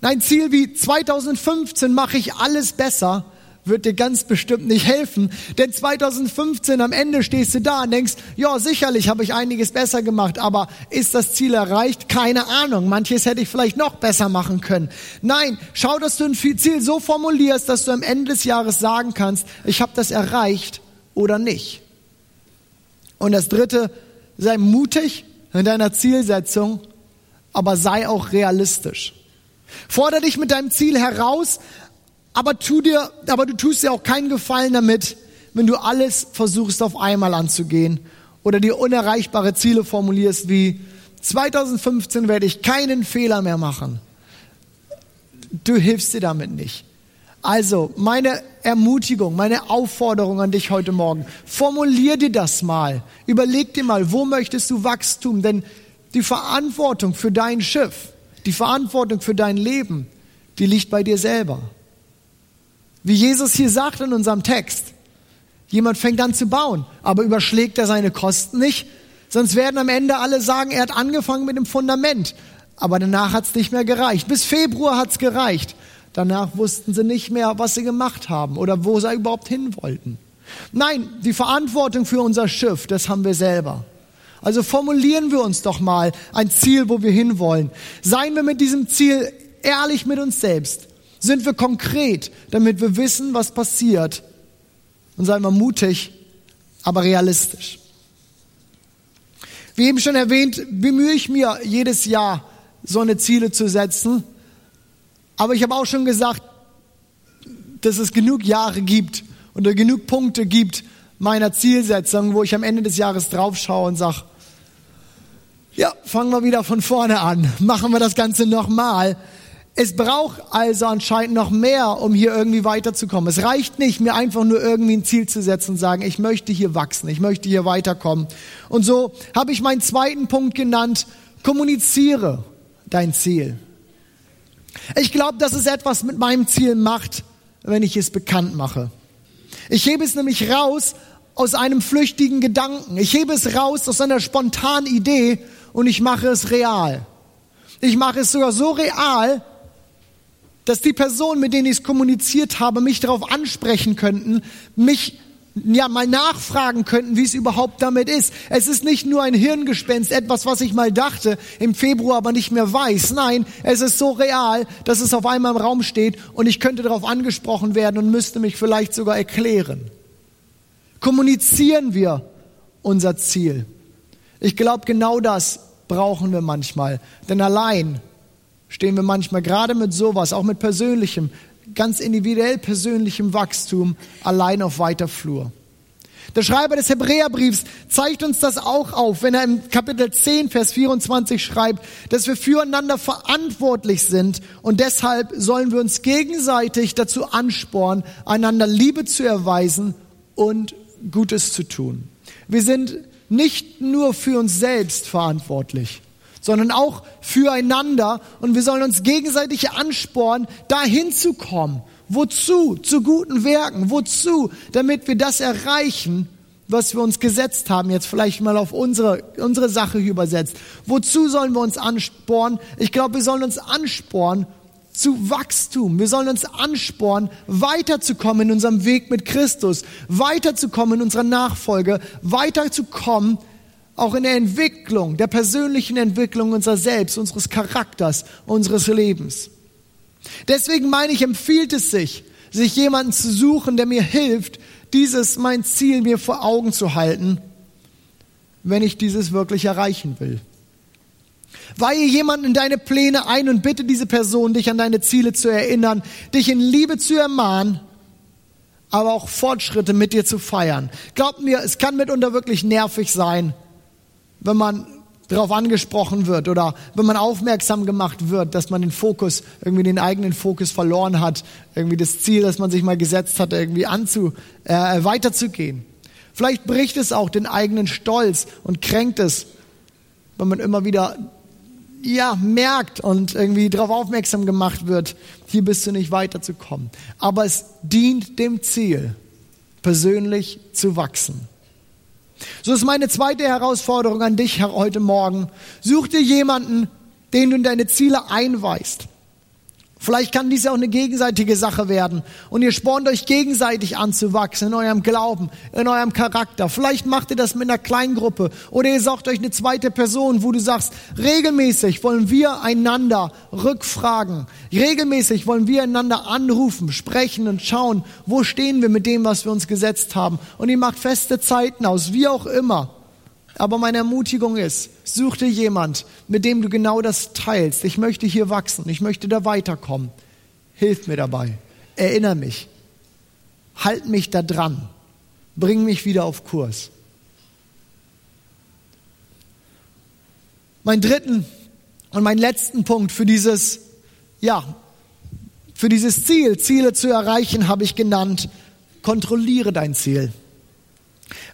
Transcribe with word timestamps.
Ein 0.03 0.21
Ziel 0.21 0.51
wie 0.51 0.75
2015 0.75 1.95
mache 1.95 2.19
ich 2.19 2.35
alles 2.35 2.73
besser, 2.73 3.25
wird 3.65 3.85
dir 3.85 3.95
ganz 3.95 4.25
bestimmt 4.25 4.67
nicht 4.67 4.85
helfen. 4.85 5.31
Denn 5.57 5.73
2015 5.73 6.81
am 6.81 6.91
Ende 6.91 7.23
stehst 7.23 7.55
du 7.55 7.61
da 7.61 7.85
und 7.85 7.93
denkst, 7.93 8.15
ja, 8.37 8.59
sicherlich 8.59 9.09
habe 9.09 9.23
ich 9.23 9.33
einiges 9.33 9.71
besser 9.71 10.03
gemacht, 10.03 10.41
aber 10.41 10.67
ist 10.91 11.15
das 11.15 11.35
Ziel 11.35 11.55
erreicht? 11.55 12.09
Keine 12.09 12.49
Ahnung. 12.49 12.89
Manches 12.89 13.25
hätte 13.25 13.41
ich 13.41 13.49
vielleicht 13.49 13.77
noch 13.77 13.97
besser 13.97 14.29
machen 14.29 14.61
können. 14.61 14.89
Nein, 15.23 15.59
schau, 15.73 15.99
dass 16.01 16.17
du 16.17 16.25
ein 16.25 16.35
Ziel 16.35 16.81
so 16.81 16.99
formulierst, 16.99 17.69
dass 17.69 17.85
du 17.85 17.93
am 17.93 18.03
Ende 18.03 18.33
des 18.33 18.43
Jahres 18.45 18.81
sagen 18.81 19.15
kannst, 19.15 19.47
ich 19.65 19.81
habe 19.81 19.93
das 19.95 20.11
erreicht 20.11 20.81
oder 21.15 21.39
nicht. 21.39 21.83
Und 23.19 23.31
das 23.31 23.49
dritte, 23.49 23.91
sei 24.37 24.59
mutig 24.59 25.25
in 25.53 25.65
deiner 25.65 25.93
Zielsetzung, 25.93 26.81
aber 27.53 27.77
sei 27.77 28.09
auch 28.09 28.33
realistisch. 28.33 29.15
Forder 29.89 30.21
dich 30.21 30.37
mit 30.37 30.51
deinem 30.51 30.71
Ziel 30.71 30.99
heraus, 30.99 31.61
aber 32.35 32.59
tu 32.59 32.81
dir, 32.81 33.11
aber 33.27 33.47
du 33.47 33.55
tust 33.55 33.83
dir 33.83 33.93
auch 33.93 34.03
keinen 34.03 34.29
Gefallen 34.29 34.73
damit, 34.73 35.17
wenn 35.55 35.67
du 35.67 35.77
alles 35.77 36.27
versuchst 36.33 36.83
auf 36.83 36.97
einmal 36.97 37.35
anzugehen 37.35 38.01
oder 38.43 38.61
dir 38.61 38.79
unerreichbare 38.79 39.55
Ziele 39.55 39.85
formulierst 39.85 40.49
wie 40.49 40.81
2015 41.21 42.27
werde 42.27 42.47
ich 42.47 42.63
keinen 42.63 43.05
Fehler 43.05 43.43
mehr 43.43 43.59
machen. 43.59 44.01
Du 45.65 45.77
hilfst 45.77 46.15
dir 46.15 46.21
damit 46.21 46.51
nicht. 46.51 46.85
Also, 47.43 47.93
meine 47.97 48.41
Ermutigung, 48.63 49.35
meine 49.35 49.69
Aufforderung 49.69 50.41
an 50.41 50.53
dich 50.53 50.71
heute 50.71 50.93
Morgen, 50.93 51.27
formulier 51.45 52.17
dir 52.17 52.31
das 52.31 52.63
mal. 52.63 53.03
Überleg 53.27 53.75
dir 53.75 53.85
mal, 53.85 54.13
wo 54.13 54.25
möchtest 54.25 54.71
du 54.71 54.85
Wachstum? 54.85 55.43
Denn 55.43 55.65
die 56.15 56.23
Verantwortung 56.23 57.15
für 57.15 57.33
dein 57.33 57.61
Schiff, 57.61 58.13
die 58.47 58.53
Verantwortung 58.53 59.21
für 59.21 59.35
dein 59.35 59.57
Leben, 59.57 60.07
die 60.59 60.67
liegt 60.67 60.91
bei 60.91 61.03
dir 61.03 61.19
selber. 61.19 61.61
Wie 63.03 63.15
Jesus 63.15 63.55
hier 63.55 63.71
sagt 63.71 64.01
in 64.01 64.13
unserem 64.13 64.43
Text, 64.43 64.95
jemand 65.69 65.99
fängt 65.99 66.21
an 66.21 66.35
zu 66.35 66.47
bauen, 66.47 66.85
aber 67.03 67.23
überschlägt 67.23 67.79
er 67.79 67.87
seine 67.87 68.11
Kosten 68.11 68.59
nicht, 68.59 68.87
sonst 69.29 69.55
werden 69.55 69.79
am 69.79 69.89
Ende 69.89 70.19
alle 70.19 70.41
sagen, 70.41 70.71
er 70.71 70.83
hat 70.83 70.97
angefangen 70.97 71.45
mit 71.47 71.57
dem 71.57 71.67
Fundament, 71.67 72.35
aber 72.77 72.99
danach 72.99 73.33
hat 73.33 73.45
es 73.45 73.55
nicht 73.55 73.73
mehr 73.73 73.85
gereicht. 73.85 74.29
Bis 74.29 74.45
Februar 74.45 74.97
hat 74.99 75.11
es 75.11 75.19
gereicht. 75.19 75.77
Danach 76.13 76.57
wussten 76.57 76.93
sie 76.93 77.05
nicht 77.05 77.31
mehr, 77.31 77.55
was 77.57 77.75
sie 77.75 77.85
gemacht 77.85 78.29
haben 78.29 78.59
oder 78.59 78.85
wo 78.85 79.01
sie 79.01 79.15
überhaupt 79.15 79.49
hin 79.49 79.75
wollten. 79.81 80.19
Nein, 80.73 81.09
die 81.21 81.33
Verantwortung 81.33 82.05
für 82.05 82.21
unser 82.21 82.49
Schiff, 82.49 82.87
das 82.87 83.09
haben 83.09 83.25
wir 83.25 83.35
selber. 83.35 83.85
Also 84.43 84.63
formulieren 84.63 85.31
wir 85.31 85.41
uns 85.41 85.63
doch 85.63 85.81
mal 85.81 86.13
ein 86.33 86.51
Ziel, 86.51 86.89
wo 86.89 87.01
wir 87.01 87.13
hinwollen. 87.13 87.71
Seien 88.03 88.35
wir 88.35 88.43
mit 88.43 88.61
diesem 88.61 88.89
Ziel 88.89 89.33
ehrlich 89.63 90.05
mit 90.05 90.19
uns 90.19 90.41
selbst. 90.41 90.89
Sind 91.21 91.47
wir 91.47 91.55
konkret, 91.55 92.33
damit 92.51 92.81
wir 92.81 92.97
wissen, 92.97 93.33
was 93.33 93.55
passiert. 93.55 94.25
Und 95.17 95.27
seien 95.27 95.43
wir 95.43 95.53
mutig, 95.53 96.11
aber 96.83 97.05
realistisch. 97.05 97.79
Wie 99.77 99.87
eben 99.87 100.01
schon 100.01 100.17
erwähnt, 100.17 100.67
bemühe 100.71 101.13
ich 101.13 101.29
mir 101.29 101.61
jedes 101.65 102.05
Jahr, 102.05 102.45
so 102.85 103.01
eine 103.01 103.17
Ziele 103.17 103.53
zu 103.53 103.69
setzen. 103.69 104.25
Aber 105.37 105.55
ich 105.55 105.63
habe 105.63 105.75
auch 105.75 105.87
schon 105.87 106.05
gesagt, 106.05 106.43
dass 107.81 107.99
es 107.99 108.13
genug 108.13 108.45
Jahre 108.45 108.83
gibt 108.83 109.25
oder 109.55 109.75
genug 109.75 110.07
Punkte 110.07 110.47
gibt 110.47 110.85
meiner 111.19 111.53
Zielsetzung, 111.53 112.35
wo 112.35 112.43
ich 112.43 112.55
am 112.55 112.65
Ende 112.65 112.83
des 112.83 112.97
Jahres 112.97 113.29
draufschaue 113.29 113.87
und 113.89 113.97
sage, 113.97 114.25
ja, 115.75 115.95
fangen 116.05 116.31
wir 116.31 116.43
wieder 116.43 116.65
von 116.65 116.83
vorne 116.83 117.21
an. 117.21 117.51
Machen 117.59 117.93
wir 117.93 117.99
das 117.99 118.15
Ganze 118.15 118.47
nochmal. 118.47 119.17
Es 119.75 119.97
braucht 119.97 120.43
also 120.51 120.85
anscheinend 120.87 121.35
noch 121.35 121.51
mehr, 121.51 121.99
um 122.03 122.13
hier 122.13 122.35
irgendwie 122.35 122.63
weiterzukommen. 122.63 123.31
Es 123.31 123.43
reicht 123.43 123.79
nicht, 123.79 124.01
mir 124.01 124.15
einfach 124.15 124.45
nur 124.45 124.63
irgendwie 124.63 124.99
ein 124.99 125.05
Ziel 125.05 125.27
zu 125.27 125.41
setzen 125.41 125.73
und 125.73 125.77
sagen, 125.79 126.03
ich 126.03 126.19
möchte 126.19 126.53
hier 126.53 126.75
wachsen, 126.75 127.09
ich 127.09 127.21
möchte 127.21 127.49
hier 127.49 127.65
weiterkommen. 127.65 128.27
Und 128.69 128.85
so 128.85 129.13
habe 129.35 129.51
ich 129.53 129.63
meinen 129.63 129.81
zweiten 129.81 130.27
Punkt 130.27 130.55
genannt, 130.55 131.07
kommuniziere 131.43 132.45
dein 132.87 133.15
Ziel. 133.15 133.59
Ich 134.97 135.11
glaube, 135.11 135.39
dass 135.39 135.55
es 135.55 135.67
etwas 135.67 136.03
mit 136.03 136.19
meinem 136.19 136.47
Ziel 136.47 136.75
macht, 136.75 137.25
wenn 137.63 137.83
ich 137.83 137.97
es 137.97 138.11
bekannt 138.11 138.55
mache. 138.55 138.91
Ich 139.71 139.87
hebe 139.87 140.05
es 140.05 140.15
nämlich 140.15 140.51
raus 140.51 140.95
aus 141.35 141.55
einem 141.55 141.81
flüchtigen 141.81 142.43
Gedanken. 142.43 142.99
Ich 142.99 143.15
hebe 143.15 143.33
es 143.33 143.55
raus 143.55 143.89
aus 143.89 144.03
einer 144.03 144.21
spontanen 144.21 144.87
Idee 144.87 145.39
und 145.73 145.87
ich 145.87 146.01
mache 146.01 146.29
es 146.29 146.51
real. 146.51 147.07
Ich 147.81 147.97
mache 147.97 148.21
es 148.21 148.33
sogar 148.33 148.53
so 148.53 148.71
real, 148.71 149.43
dass 150.65 150.81
die 150.81 150.93
Personen, 150.93 151.41
mit 151.41 151.53
denen 151.53 151.67
ich 151.67 151.79
es 151.79 151.83
kommuniziert 151.83 152.61
habe, 152.61 152.81
mich 152.81 153.01
darauf 153.01 153.31
ansprechen 153.33 153.97
könnten, 153.97 154.43
mich 154.77 155.19
ja 155.55 155.89
mal 155.89 156.07
nachfragen 156.07 156.85
könnten, 156.85 157.17
wie 157.17 157.25
es 157.25 157.35
überhaupt 157.35 157.83
damit 157.83 158.09
ist. 158.09 158.33
Es 158.49 158.69
ist 158.69 158.85
nicht 158.85 159.05
nur 159.05 159.23
ein 159.23 159.35
Hirngespenst, 159.35 160.13
etwas, 160.13 160.47
was 160.47 160.61
ich 160.61 160.73
mal 160.73 160.93
dachte, 160.93 161.37
im 161.59 161.75
Februar 161.75 162.19
aber 162.19 162.33
nicht 162.33 162.53
mehr 162.53 162.73
weiß. 162.73 163.13
Nein, 163.13 163.45
es 163.63 163.81
ist 163.81 163.99
so 163.99 164.13
real, 164.13 164.67
dass 164.85 165.01
es 165.01 165.13
auf 165.13 165.27
einmal 165.27 165.53
im 165.53 165.61
Raum 165.61 165.83
steht 165.83 166.17
und 166.33 166.47
ich 166.47 166.61
könnte 166.61 166.83
darauf 166.83 167.05
angesprochen 167.05 167.75
werden 167.75 167.99
und 167.99 168.11
müsste 168.11 168.41
mich 168.41 168.57
vielleicht 168.57 168.95
sogar 168.95 169.17
erklären. 169.17 169.91
Kommunizieren 171.01 171.95
wir 171.95 172.25
unser 172.83 173.17
Ziel. 173.17 173.67
Ich 174.43 174.57
glaube, 174.57 174.85
genau 174.87 175.21
das 175.21 175.61
brauchen 175.87 176.33
wir 176.33 176.41
manchmal. 176.41 176.99
Denn 177.29 177.41
allein 177.41 178.01
stehen 178.69 178.97
wir 178.97 179.05
manchmal 179.05 179.41
gerade 179.41 179.77
mit 179.77 179.95
sowas, 179.95 180.33
auch 180.33 180.43
mit 180.43 180.59
persönlichem, 180.59 181.31
ganz 181.77 182.01
individuell 182.01 182.59
persönlichem 182.59 183.35
Wachstum, 183.35 183.97
allein 184.25 184.61
auf 184.63 184.81
weiter 184.81 185.07
Flur. 185.07 185.53
Der 186.35 186.43
Schreiber 186.43 186.75
des 186.75 186.89
Hebräerbriefs 186.89 187.63
zeigt 187.89 188.25
uns 188.25 188.41
das 188.41 188.59
auch 188.59 188.93
auf, 188.93 189.23
wenn 189.23 189.35
er 189.35 189.45
im 189.45 189.69
Kapitel 189.69 190.11
10, 190.11 190.51
Vers 190.51 190.73
24 190.73 191.45
schreibt, 191.45 191.85
dass 192.09 192.27
wir 192.27 192.37
füreinander 192.37 192.99
verantwortlich 192.99 194.03
sind 194.03 194.41
und 194.63 194.81
deshalb 194.81 195.31
sollen 195.37 195.71
wir 195.71 195.79
uns 195.79 196.03
gegenseitig 196.03 196.97
dazu 196.97 197.31
anspornen, 197.31 198.03
einander 198.25 198.67
Liebe 198.67 199.05
zu 199.05 199.25
erweisen 199.25 199.95
und 200.35 200.75
Gutes 201.13 201.53
zu 201.53 201.63
tun. 201.63 202.09
Wir 202.49 202.63
sind 202.63 202.99
nicht 203.33 203.81
nur 203.81 204.13
für 204.13 204.39
uns 204.39 204.59
selbst 204.59 205.09
verantwortlich, 205.09 206.03
sondern 206.43 206.71
auch 206.71 207.03
füreinander 207.23 208.21
und 208.41 208.55
wir 208.55 208.63
sollen 208.63 208.83
uns 208.83 209.03
gegenseitig 209.03 209.71
anspornen, 209.71 210.47
dahin 210.69 211.13
zu 211.13 211.33
kommen. 211.33 211.83
Wozu? 212.11 212.77
Zu 212.77 213.01
guten 213.01 213.43
Werken. 213.43 213.89
Wozu? 213.89 214.51
Damit 214.73 215.09
wir 215.09 215.17
das 215.17 215.41
erreichen, 215.41 216.29
was 216.69 216.95
wir 216.95 217.01
uns 217.01 217.21
gesetzt 217.21 217.71
haben, 217.71 217.91
jetzt 217.91 218.07
vielleicht 218.07 218.43
mal 218.43 218.59
auf 218.59 218.73
unsere, 218.73 219.23
unsere 219.39 219.71
Sache 219.71 219.99
übersetzt. 219.99 220.57
Wozu 220.85 221.29
sollen 221.29 221.55
wir 221.55 221.61
uns 221.61 221.79
anspornen? 221.79 222.59
Ich 222.77 222.93
glaube, 222.93 223.15
wir 223.15 223.23
sollen 223.23 223.43
uns 223.43 223.57
anspornen 223.57 224.47
zu 224.93 225.31
Wachstum. 225.31 225.99
Wir 225.99 226.09
sollen 226.09 226.29
uns 226.29 226.45
anspornen, 226.45 227.31
weiterzukommen 227.47 228.49
in 228.49 228.53
unserem 228.55 228.85
Weg 228.85 229.11
mit 229.11 229.25
Christus, 229.25 229.85
weiterzukommen 230.09 231.01
in 231.01 231.03
unserer 231.03 231.23
Nachfolge, 231.23 232.01
weiterzukommen 232.23 233.39
auch 233.97 234.15
in 234.15 234.23
der 234.23 234.37
Entwicklung, 234.37 235.17
der 235.17 235.27
persönlichen 235.27 235.97
Entwicklung 235.97 236.53
unserer 236.53 236.77
selbst, 236.77 237.19
unseres 237.19 237.49
Charakters, 237.49 238.25
unseres 238.47 238.87
Lebens. 238.87 239.51
Deswegen 240.49 240.89
meine 240.89 241.13
ich, 241.13 241.23
empfiehlt 241.23 241.73
es 241.73 241.91
sich, 241.91 242.25
sich 242.51 242.77
jemanden 242.77 243.13
zu 243.13 243.31
suchen, 243.31 243.77
der 243.77 243.87
mir 243.87 244.03
hilft, 244.03 244.59
dieses 244.93 245.37
mein 245.37 245.65
Ziel 245.65 246.03
mir 246.03 246.19
vor 246.19 246.45
Augen 246.45 246.73
zu 246.73 246.95
halten, 246.95 247.39
wenn 248.63 248.83
ich 248.83 248.99
dieses 248.99 249.33
wirklich 249.33 249.65
erreichen 249.65 250.17
will. 250.19 250.41
Weihe 251.77 252.07
jemanden 252.07 252.47
in 252.47 252.55
deine 252.55 252.79
Pläne 252.79 253.27
ein 253.27 253.49
und 253.49 253.63
bitte 253.63 253.85
diese 253.85 254.07
Person, 254.07 254.55
dich 254.55 254.71
an 254.71 254.79
deine 254.79 255.01
Ziele 255.01 255.33
zu 255.33 255.49
erinnern, 255.49 256.03
dich 256.35 256.49
in 256.49 256.61
Liebe 256.61 256.99
zu 256.99 257.19
ermahnen, 257.19 257.81
aber 258.91 259.13
auch 259.13 259.29
Fortschritte 259.29 259.93
mit 259.93 260.13
dir 260.13 260.25
zu 260.25 260.39
feiern. 260.39 260.91
Glaubt 261.15 261.41
mir, 261.41 261.61
es 261.61 261.79
kann 261.79 261.97
mitunter 261.97 262.33
wirklich 262.33 262.63
nervig 262.63 263.13
sein, 263.13 263.55
wenn 264.41 264.57
man 264.57 264.87
darauf 265.29 265.51
angesprochen 265.51 266.27
wird 266.27 266.49
oder 266.49 266.75
wenn 266.95 267.07
man 267.07 267.17
aufmerksam 267.17 267.87
gemacht 267.87 268.29
wird, 268.29 268.55
dass 268.55 268.71
man 268.71 268.83
den 268.83 268.91
Fokus, 268.91 269.43
irgendwie 269.65 269.83
den 269.83 269.99
eigenen 269.99 270.33
Fokus 270.33 270.71
verloren 270.71 271.21
hat, 271.21 271.43
irgendwie 271.75 271.97
das 271.97 272.21
Ziel, 272.21 272.43
das 272.43 272.59
man 272.59 272.71
sich 272.71 272.83
mal 272.83 272.97
gesetzt 272.97 273.41
hat, 273.41 273.53
irgendwie 273.53 273.87
anzu, 273.87 274.35
äh, 274.65 275.03
weiterzugehen. 275.03 275.87
Vielleicht 276.35 276.65
bricht 276.65 276.97
es 276.97 277.13
auch 277.13 277.31
den 277.31 277.47
eigenen 277.47 277.87
Stolz 277.87 278.47
und 278.65 278.81
kränkt 278.81 279.19
es, 279.19 279.47
wenn 280.39 280.49
man 280.49 280.61
immer 280.61 280.85
wieder 280.85 281.17
ja, 282.03 282.37
merkt 282.41 283.01
und 283.01 283.35
irgendwie 283.35 283.71
darauf 283.71 283.91
aufmerksam 283.91 284.47
gemacht 284.47 284.87
wird, 284.87 285.17
hier 285.47 285.65
bist 285.65 285.87
du 285.87 285.93
nicht 285.93 286.11
weiterzukommen. 286.11 286.91
Aber 287.19 287.45
es 287.45 287.67
dient 287.83 288.39
dem 288.39 288.63
Ziel, 288.63 289.15
persönlich 289.83 290.61
zu 290.73 290.97
wachsen. 290.97 291.49
So 292.63 292.73
ist 292.73 292.85
meine 292.85 293.09
zweite 293.09 293.45
Herausforderung 293.45 294.23
an 294.23 294.37
dich 294.37 294.63
heute 294.63 295.01
Morgen. 295.01 295.49
Such 295.81 296.09
dir 296.09 296.23
jemanden, 296.23 296.89
den 297.33 297.51
du 297.51 297.57
in 297.57 297.63
deine 297.63 297.87
Ziele 297.87 298.31
einweist. 298.31 299.07
Vielleicht 300.03 300.33
kann 300.33 300.51
dies 300.51 300.67
auch 300.67 300.75
eine 300.75 300.89
gegenseitige 300.89 301.55
Sache 301.55 301.89
werden. 301.89 302.25
Und 302.51 302.63
ihr 302.63 302.73
spornt 302.73 303.07
euch 303.07 303.25
gegenseitig 303.25 303.97
an 303.97 304.13
zu 304.13 304.33
wachsen 304.33 304.69
in 304.69 304.75
eurem 304.75 305.05
Glauben, 305.05 305.49
in 305.73 305.87
eurem 305.87 306.13
Charakter. 306.13 306.69
Vielleicht 306.69 307.07
macht 307.07 307.31
ihr 307.31 307.37
das 307.37 307.55
mit 307.55 307.71
einer 307.71 307.79
Kleingruppe. 307.79 308.51
Oder 308.73 308.89
ihr 308.89 309.01
sucht 309.01 309.29
euch 309.29 309.39
eine 309.39 309.53
zweite 309.53 309.93
Person, 309.93 310.43
wo 310.43 310.51
du 310.51 310.59
sagst, 310.59 310.93
regelmäßig 311.17 312.03
wollen 312.03 312.31
wir 312.31 312.63
einander 312.63 313.31
rückfragen. 313.53 314.47
Regelmäßig 314.73 315.47
wollen 315.47 315.69
wir 315.69 315.85
einander 315.85 316.27
anrufen, 316.27 316.91
sprechen 316.91 317.47
und 317.47 317.63
schauen, 317.63 318.05
wo 318.27 318.43
stehen 318.43 318.83
wir 318.83 318.89
mit 318.89 319.07
dem, 319.07 319.25
was 319.25 319.45
wir 319.45 319.53
uns 319.53 319.69
gesetzt 319.69 320.17
haben. 320.17 320.41
Und 320.59 320.69
ihr 320.69 320.79
macht 320.79 320.99
feste 320.99 321.39
Zeiten 321.39 321.87
aus, 321.87 322.13
wie 322.13 322.27
auch 322.27 322.47
immer. 322.47 323.02
Aber 323.59 323.79
meine 323.79 323.99
Ermutigung 323.99 324.57
ist, 324.57 324.91
such 325.05 325.37
dir 325.37 325.49
jemand, 325.49 326.07
mit 326.29 326.45
dem 326.45 326.63
du 326.63 326.69
genau 326.69 327.03
das 327.03 327.33
teilst. 327.33 327.85
Ich 327.85 327.99
möchte 327.99 328.27
hier 328.27 328.49
wachsen, 328.49 328.89
ich 328.89 329.01
möchte 329.01 329.29
da 329.29 329.45
weiterkommen. 329.45 330.11
Hilf 330.75 331.07
mir 331.07 331.17
dabei, 331.17 331.59
erinnere 331.97 332.35
mich, 332.35 332.69
halt 333.77 334.09
mich 334.09 334.31
da 334.31 334.43
dran, 334.43 334.89
bring 335.55 335.85
mich 335.85 336.05
wieder 336.05 336.25
auf 336.25 336.45
Kurs. 336.45 336.91
Mein 340.85 341.01
dritten 341.01 341.45
und 342.11 342.23
meinen 342.23 342.39
letzten 342.39 342.85
Punkt 342.85 343.13
für 343.13 343.27
dieses, 343.27 343.81
ja, 344.41 344.65
für 345.75 345.89
dieses 345.89 346.25
Ziel, 346.25 346.59
Ziele 346.59 346.93
zu 346.93 347.09
erreichen, 347.09 347.69
habe 347.69 347.85
ich 347.85 347.95
genannt, 347.95 348.49
kontrolliere 349.03 349.73
dein 349.73 349.95
Ziel. 349.95 350.33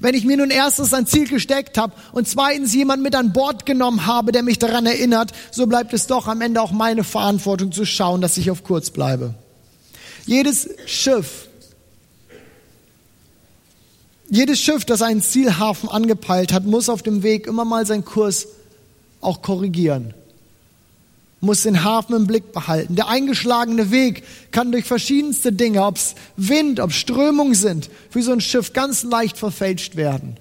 Wenn 0.00 0.14
ich 0.14 0.24
mir 0.24 0.36
nun 0.36 0.50
erstens 0.50 0.94
ein 0.94 1.06
Ziel 1.06 1.28
gesteckt 1.28 1.78
habe 1.78 1.94
und 2.12 2.28
zweitens 2.28 2.74
jemand 2.74 3.02
mit 3.02 3.14
an 3.14 3.32
Bord 3.32 3.66
genommen 3.66 4.06
habe, 4.06 4.32
der 4.32 4.42
mich 4.42 4.58
daran 4.58 4.86
erinnert, 4.86 5.32
so 5.50 5.66
bleibt 5.66 5.92
es 5.92 6.06
doch 6.06 6.26
am 6.26 6.40
Ende 6.40 6.62
auch 6.62 6.72
meine 6.72 7.04
Verantwortung 7.04 7.72
zu 7.72 7.84
schauen, 7.84 8.20
dass 8.20 8.36
ich 8.36 8.50
auf 8.50 8.64
Kurs 8.64 8.90
bleibe. 8.90 9.34
Jedes 10.26 10.68
Schiff, 10.86 11.48
jedes 14.30 14.60
Schiff, 14.60 14.84
das 14.84 15.02
einen 15.02 15.22
Zielhafen 15.22 15.88
angepeilt 15.88 16.52
hat, 16.52 16.64
muss 16.64 16.88
auf 16.88 17.02
dem 17.02 17.22
Weg 17.22 17.46
immer 17.46 17.64
mal 17.64 17.86
seinen 17.86 18.04
Kurs 18.04 18.48
auch 19.20 19.42
korrigieren 19.42 20.14
muss 21.40 21.62
den 21.62 21.84
Hafen 21.84 22.16
im 22.16 22.26
Blick 22.26 22.52
behalten. 22.52 22.96
Der 22.96 23.08
eingeschlagene 23.08 23.90
Weg 23.90 24.24
kann 24.50 24.72
durch 24.72 24.84
verschiedenste 24.84 25.52
Dinge, 25.52 25.84
ob 25.84 25.96
es 25.96 26.14
Wind, 26.36 26.80
ob 26.80 26.92
Strömung 26.92 27.54
sind, 27.54 27.90
für 28.10 28.22
so 28.22 28.32
ein 28.32 28.40
Schiff 28.40 28.72
ganz 28.72 29.04
leicht 29.04 29.38
verfälscht 29.38 29.96
werden. 29.96 30.36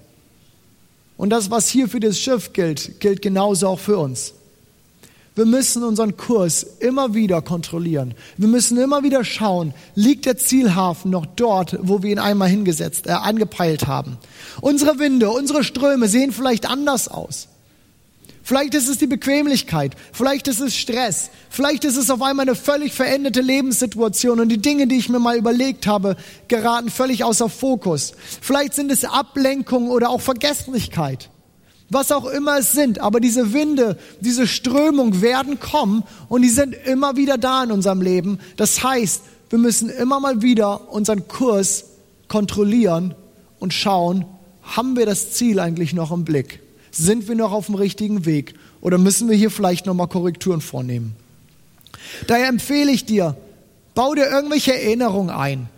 Und 1.16 1.30
das, 1.30 1.50
was 1.50 1.68
hier 1.68 1.88
für 1.88 2.00
das 2.00 2.18
Schiff 2.18 2.52
gilt, 2.52 3.00
gilt 3.00 3.22
genauso 3.22 3.68
auch 3.68 3.80
für 3.80 3.98
uns. 3.98 4.34
Wir 5.38 5.46
müssen 5.46 5.84
unseren 5.84 6.16
Kurs 6.16 6.64
immer 6.80 7.14
wieder 7.14 7.42
kontrollieren. 7.42 8.14
Wir 8.36 8.48
müssen 8.48 8.76
immer 8.76 9.04
wieder 9.04 9.24
schauen, 9.24 9.72
liegt 9.94 10.26
der 10.26 10.36
Zielhafen 10.36 11.12
noch 11.12 11.26
dort, 11.26 11.78
wo 11.80 12.02
wir 12.02 12.10
ihn 12.10 12.18
einmal 12.18 12.48
hingesetzt, 12.48 13.06
äh, 13.06 13.12
angepeilt 13.12 13.86
haben. 13.86 14.16
Unsere 14.60 14.98
Winde, 14.98 15.30
unsere 15.30 15.62
Ströme 15.62 16.08
sehen 16.08 16.32
vielleicht 16.32 16.68
anders 16.68 17.06
aus. 17.06 17.46
Vielleicht 18.48 18.72
ist 18.72 18.88
es 18.88 18.96
die 18.96 19.06
Bequemlichkeit, 19.06 19.94
vielleicht 20.10 20.48
ist 20.48 20.60
es 20.60 20.74
Stress, 20.74 21.28
vielleicht 21.50 21.84
ist 21.84 21.98
es 21.98 22.08
auf 22.08 22.22
einmal 22.22 22.48
eine 22.48 22.56
völlig 22.56 22.94
veränderte 22.94 23.42
Lebenssituation 23.42 24.40
und 24.40 24.48
die 24.48 24.56
Dinge, 24.56 24.86
die 24.86 24.96
ich 24.96 25.10
mir 25.10 25.18
mal 25.18 25.36
überlegt 25.36 25.86
habe, 25.86 26.16
geraten 26.48 26.88
völlig 26.88 27.24
außer 27.24 27.50
Fokus. 27.50 28.14
Vielleicht 28.40 28.72
sind 28.72 28.90
es 28.90 29.04
Ablenkung 29.04 29.90
oder 29.90 30.08
auch 30.08 30.22
Vergesslichkeit. 30.22 31.28
Was 31.90 32.10
auch 32.10 32.24
immer 32.24 32.56
es 32.56 32.72
sind, 32.72 33.02
aber 33.02 33.20
diese 33.20 33.52
Winde, 33.52 33.98
diese 34.20 34.46
Strömung 34.46 35.20
werden 35.20 35.60
kommen 35.60 36.02
und 36.30 36.40
die 36.40 36.48
sind 36.48 36.74
immer 36.86 37.16
wieder 37.16 37.36
da 37.36 37.64
in 37.64 37.70
unserem 37.70 38.00
Leben. 38.00 38.38
Das 38.56 38.82
heißt, 38.82 39.24
wir 39.50 39.58
müssen 39.58 39.90
immer 39.90 40.20
mal 40.20 40.40
wieder 40.40 40.90
unseren 40.90 41.28
Kurs 41.28 41.84
kontrollieren 42.28 43.14
und 43.58 43.74
schauen, 43.74 44.24
haben 44.62 44.96
wir 44.96 45.04
das 45.04 45.32
Ziel 45.32 45.60
eigentlich 45.60 45.92
noch 45.92 46.10
im 46.12 46.24
Blick? 46.24 46.62
Sind 46.90 47.28
wir 47.28 47.34
noch 47.34 47.52
auf 47.52 47.66
dem 47.66 47.74
richtigen 47.74 48.24
Weg 48.24 48.54
oder 48.80 48.98
müssen 48.98 49.28
wir 49.28 49.36
hier 49.36 49.50
vielleicht 49.50 49.86
nochmal 49.86 50.08
Korrekturen 50.08 50.60
vornehmen? 50.60 51.14
Daher 52.26 52.48
empfehle 52.48 52.90
ich 52.90 53.04
dir, 53.04 53.36
bau 53.94 54.14
dir 54.14 54.26
irgendwelche 54.26 54.74
Erinnerungen 54.74 55.30
ein. 55.30 55.68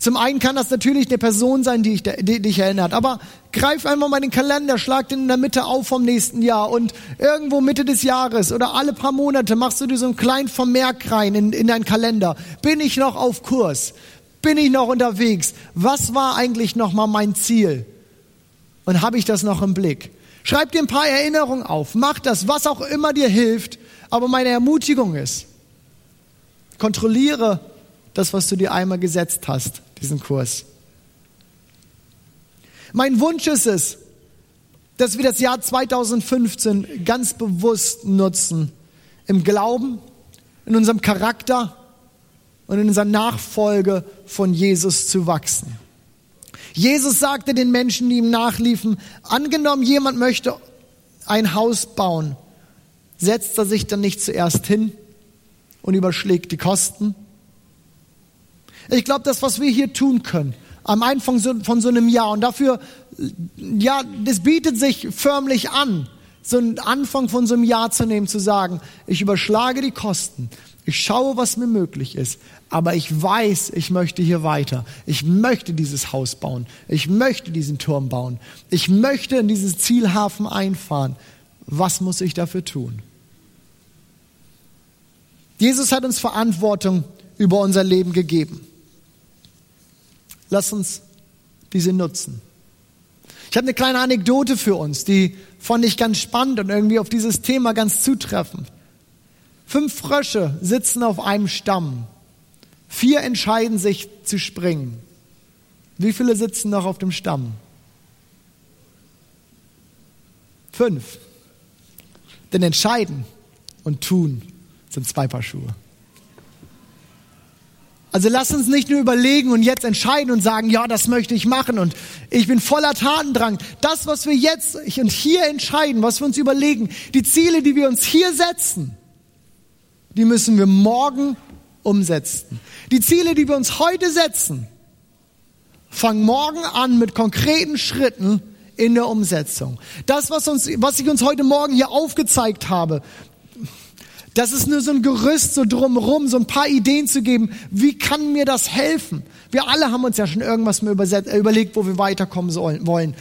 Zum 0.00 0.16
einen 0.16 0.38
kann 0.38 0.56
das 0.56 0.70
natürlich 0.70 1.08
eine 1.08 1.18
Person 1.18 1.62
sein, 1.62 1.82
die, 1.82 2.00
dich 2.02 2.16
die 2.20 2.40
dich 2.40 2.58
erinnert, 2.58 2.94
aber 2.94 3.20
greif 3.52 3.84
einfach 3.84 4.08
mal 4.08 4.20
den 4.20 4.30
Kalender, 4.30 4.78
schlag 4.78 5.10
den 5.10 5.20
in 5.20 5.28
der 5.28 5.36
Mitte 5.36 5.66
auf 5.66 5.88
vom 5.88 6.04
nächsten 6.04 6.40
Jahr 6.40 6.70
und 6.70 6.94
irgendwo 7.18 7.60
Mitte 7.60 7.84
des 7.84 8.02
Jahres 8.02 8.50
oder 8.50 8.72
alle 8.72 8.94
paar 8.94 9.12
Monate 9.12 9.56
machst 9.56 9.78
du 9.82 9.86
dir 9.86 9.98
so 9.98 10.06
einen 10.06 10.16
kleinen 10.16 10.48
Vermerk 10.48 11.10
rein 11.10 11.34
in, 11.34 11.52
in 11.52 11.66
deinen 11.66 11.84
Kalender. 11.84 12.34
Bin 12.62 12.80
ich 12.80 12.96
noch 12.96 13.14
auf 13.14 13.42
Kurs? 13.42 13.92
Bin 14.40 14.56
ich 14.56 14.70
noch 14.70 14.88
unterwegs? 14.88 15.52
Was 15.74 16.14
war 16.14 16.34
eigentlich 16.34 16.76
nochmal 16.76 17.06
mein 17.06 17.34
Ziel? 17.34 17.84
Und 18.86 19.02
habe 19.02 19.18
ich 19.18 19.26
das 19.26 19.42
noch 19.42 19.60
im 19.60 19.74
Blick? 19.74 20.10
Schreib 20.42 20.72
dir 20.72 20.80
ein 20.80 20.86
paar 20.86 21.06
Erinnerungen 21.06 21.64
auf. 21.64 21.94
Mach 21.94 22.18
das, 22.18 22.48
was 22.48 22.66
auch 22.66 22.80
immer 22.80 23.12
dir 23.12 23.28
hilft. 23.28 23.78
Aber 24.10 24.26
meine 24.26 24.48
Ermutigung 24.48 25.14
ist, 25.14 25.46
kontrolliere 26.78 27.60
das, 28.14 28.32
was 28.32 28.48
du 28.48 28.56
dir 28.56 28.72
einmal 28.72 28.98
gesetzt 28.98 29.46
hast, 29.46 29.82
diesen 30.00 30.20
Kurs. 30.20 30.64
Mein 32.92 33.20
Wunsch 33.20 33.46
ist 33.46 33.66
es, 33.66 33.98
dass 34.96 35.16
wir 35.16 35.24
das 35.24 35.38
Jahr 35.38 35.60
2015 35.60 37.04
ganz 37.04 37.34
bewusst 37.34 38.04
nutzen, 38.04 38.72
im 39.26 39.44
Glauben, 39.44 40.00
in 40.66 40.74
unserem 40.74 41.00
Charakter 41.00 41.76
und 42.66 42.80
in 42.80 42.88
unserer 42.88 43.04
Nachfolge 43.04 44.04
von 44.26 44.52
Jesus 44.52 45.08
zu 45.08 45.26
wachsen. 45.26 45.78
Jesus 46.72 47.18
sagte 47.18 47.54
den 47.54 47.70
Menschen, 47.70 48.08
die 48.08 48.18
ihm 48.18 48.30
nachliefen, 48.30 48.98
angenommen 49.22 49.82
jemand 49.82 50.18
möchte 50.18 50.54
ein 51.26 51.54
Haus 51.54 51.94
bauen, 51.94 52.36
setzt 53.18 53.58
er 53.58 53.66
sich 53.66 53.86
dann 53.86 54.00
nicht 54.00 54.22
zuerst 54.22 54.66
hin 54.66 54.92
und 55.82 55.94
überschlägt 55.94 56.52
die 56.52 56.56
Kosten? 56.56 57.14
Ich 58.88 59.04
glaube, 59.04 59.22
das, 59.24 59.42
was 59.42 59.60
wir 59.60 59.70
hier 59.70 59.92
tun 59.92 60.22
können, 60.22 60.54
am 60.84 61.02
Anfang 61.02 61.40
von 61.62 61.80
so 61.80 61.88
einem 61.88 62.08
Jahr, 62.08 62.30
und 62.30 62.40
dafür, 62.40 62.80
ja, 63.56 64.02
das 64.24 64.40
bietet 64.40 64.78
sich 64.78 65.08
förmlich 65.10 65.70
an, 65.70 66.08
so 66.42 66.58
einen 66.58 66.78
Anfang 66.78 67.28
von 67.28 67.46
so 67.46 67.54
einem 67.54 67.64
Jahr 67.64 67.90
zu 67.90 68.06
nehmen, 68.06 68.26
zu 68.26 68.38
sagen, 68.38 68.80
ich 69.06 69.20
überschlage 69.20 69.82
die 69.82 69.90
Kosten, 69.90 70.48
ich 70.90 70.98
schaue, 71.00 71.36
was 71.36 71.56
mir 71.56 71.68
möglich 71.68 72.16
ist, 72.16 72.40
aber 72.68 72.96
ich 72.96 73.22
weiß, 73.22 73.70
ich 73.70 73.90
möchte 73.90 74.22
hier 74.22 74.42
weiter. 74.42 74.84
Ich 75.06 75.22
möchte 75.22 75.72
dieses 75.72 76.12
Haus 76.12 76.34
bauen. 76.34 76.66
Ich 76.88 77.08
möchte 77.08 77.52
diesen 77.52 77.78
Turm 77.78 78.08
bauen. 78.08 78.40
Ich 78.70 78.88
möchte 78.88 79.36
in 79.36 79.46
dieses 79.46 79.78
Zielhafen 79.78 80.48
einfahren. 80.48 81.14
Was 81.66 82.00
muss 82.00 82.20
ich 82.20 82.34
dafür 82.34 82.64
tun? 82.64 83.02
Jesus 85.58 85.92
hat 85.92 86.04
uns 86.04 86.18
Verantwortung 86.18 87.04
über 87.38 87.60
unser 87.60 87.84
Leben 87.84 88.12
gegeben. 88.12 88.60
Lass 90.48 90.72
uns 90.72 91.02
diese 91.72 91.92
nutzen. 91.92 92.40
Ich 93.48 93.56
habe 93.56 93.66
eine 93.66 93.74
kleine 93.74 94.00
Anekdote 94.00 94.56
für 94.56 94.74
uns, 94.74 95.04
die 95.04 95.36
fand 95.60 95.84
ich 95.84 95.96
ganz 95.96 96.18
spannend 96.18 96.58
und 96.58 96.68
irgendwie 96.68 96.98
auf 96.98 97.08
dieses 97.08 97.42
Thema 97.42 97.74
ganz 97.74 98.02
zutreffend. 98.02 98.72
Fünf 99.70 99.94
Frösche 99.94 100.58
sitzen 100.60 101.04
auf 101.04 101.20
einem 101.20 101.46
Stamm. 101.46 102.02
Vier 102.88 103.20
entscheiden 103.20 103.78
sich 103.78 104.08
zu 104.24 104.36
springen. 104.36 104.98
Wie 105.96 106.12
viele 106.12 106.34
sitzen 106.34 106.70
noch 106.70 106.86
auf 106.86 106.98
dem 106.98 107.12
Stamm? 107.12 107.52
Fünf. 110.72 111.18
Denn 112.52 112.64
entscheiden 112.64 113.24
und 113.84 114.00
tun 114.00 114.42
sind 114.88 115.06
zwei 115.06 115.28
Paar 115.28 115.44
Schuhe. 115.44 115.68
Also 118.10 118.28
lass 118.28 118.50
uns 118.50 118.66
nicht 118.66 118.88
nur 118.88 118.98
überlegen 118.98 119.52
und 119.52 119.62
jetzt 119.62 119.84
entscheiden 119.84 120.32
und 120.32 120.42
sagen, 120.42 120.68
ja, 120.68 120.88
das 120.88 121.06
möchte 121.06 121.36
ich 121.36 121.46
machen 121.46 121.78
und 121.78 121.94
ich 122.28 122.48
bin 122.48 122.58
voller 122.58 122.94
Tatendrang. 122.94 123.58
Das, 123.80 124.08
was 124.08 124.26
wir 124.26 124.34
jetzt 124.34 124.74
und 124.74 125.12
hier 125.12 125.46
entscheiden, 125.46 126.02
was 126.02 126.20
wir 126.20 126.26
uns 126.26 126.38
überlegen, 126.38 126.88
die 127.14 127.22
Ziele, 127.22 127.62
die 127.62 127.76
wir 127.76 127.86
uns 127.86 128.02
hier 128.02 128.34
setzen, 128.34 128.96
die 130.16 130.24
müssen 130.24 130.58
wir 130.58 130.66
morgen 130.66 131.36
umsetzen. 131.82 132.60
Die 132.90 133.00
Ziele, 133.00 133.34
die 133.34 133.48
wir 133.48 133.56
uns 133.56 133.78
heute 133.78 134.10
setzen, 134.10 134.66
fangen 135.88 136.22
morgen 136.22 136.64
an 136.64 136.98
mit 136.98 137.14
konkreten 137.14 137.78
Schritten 137.78 138.42
in 138.76 138.94
der 138.94 139.06
Umsetzung. 139.06 139.78
Das, 140.06 140.30
was, 140.30 140.48
uns, 140.48 140.68
was 140.78 140.98
ich 140.98 141.08
uns 141.08 141.22
heute 141.22 141.44
Morgen 141.44 141.74
hier 141.74 141.90
aufgezeigt 141.90 142.68
habe, 142.68 143.02
das 144.34 144.52
ist 144.52 144.68
nur 144.68 144.80
so 144.80 144.92
ein 144.92 145.02
Gerüst 145.02 145.54
so 145.54 145.64
drumherum, 145.64 146.28
so 146.28 146.36
ein 146.36 146.46
paar 146.46 146.68
Ideen 146.68 147.06
zu 147.08 147.20
geben. 147.22 147.50
Wie 147.70 147.98
kann 147.98 148.32
mir 148.32 148.44
das 148.44 148.70
helfen? 148.70 149.24
Wir 149.50 149.68
alle 149.68 149.90
haben 149.90 150.04
uns 150.04 150.16
ja 150.16 150.26
schon 150.26 150.40
irgendwas 150.40 150.82
überlegt, 150.82 151.74
wo 151.74 151.84
wir 151.84 151.98
weiterkommen 151.98 152.50
sollen, 152.50 152.86
wollen. 152.86 153.16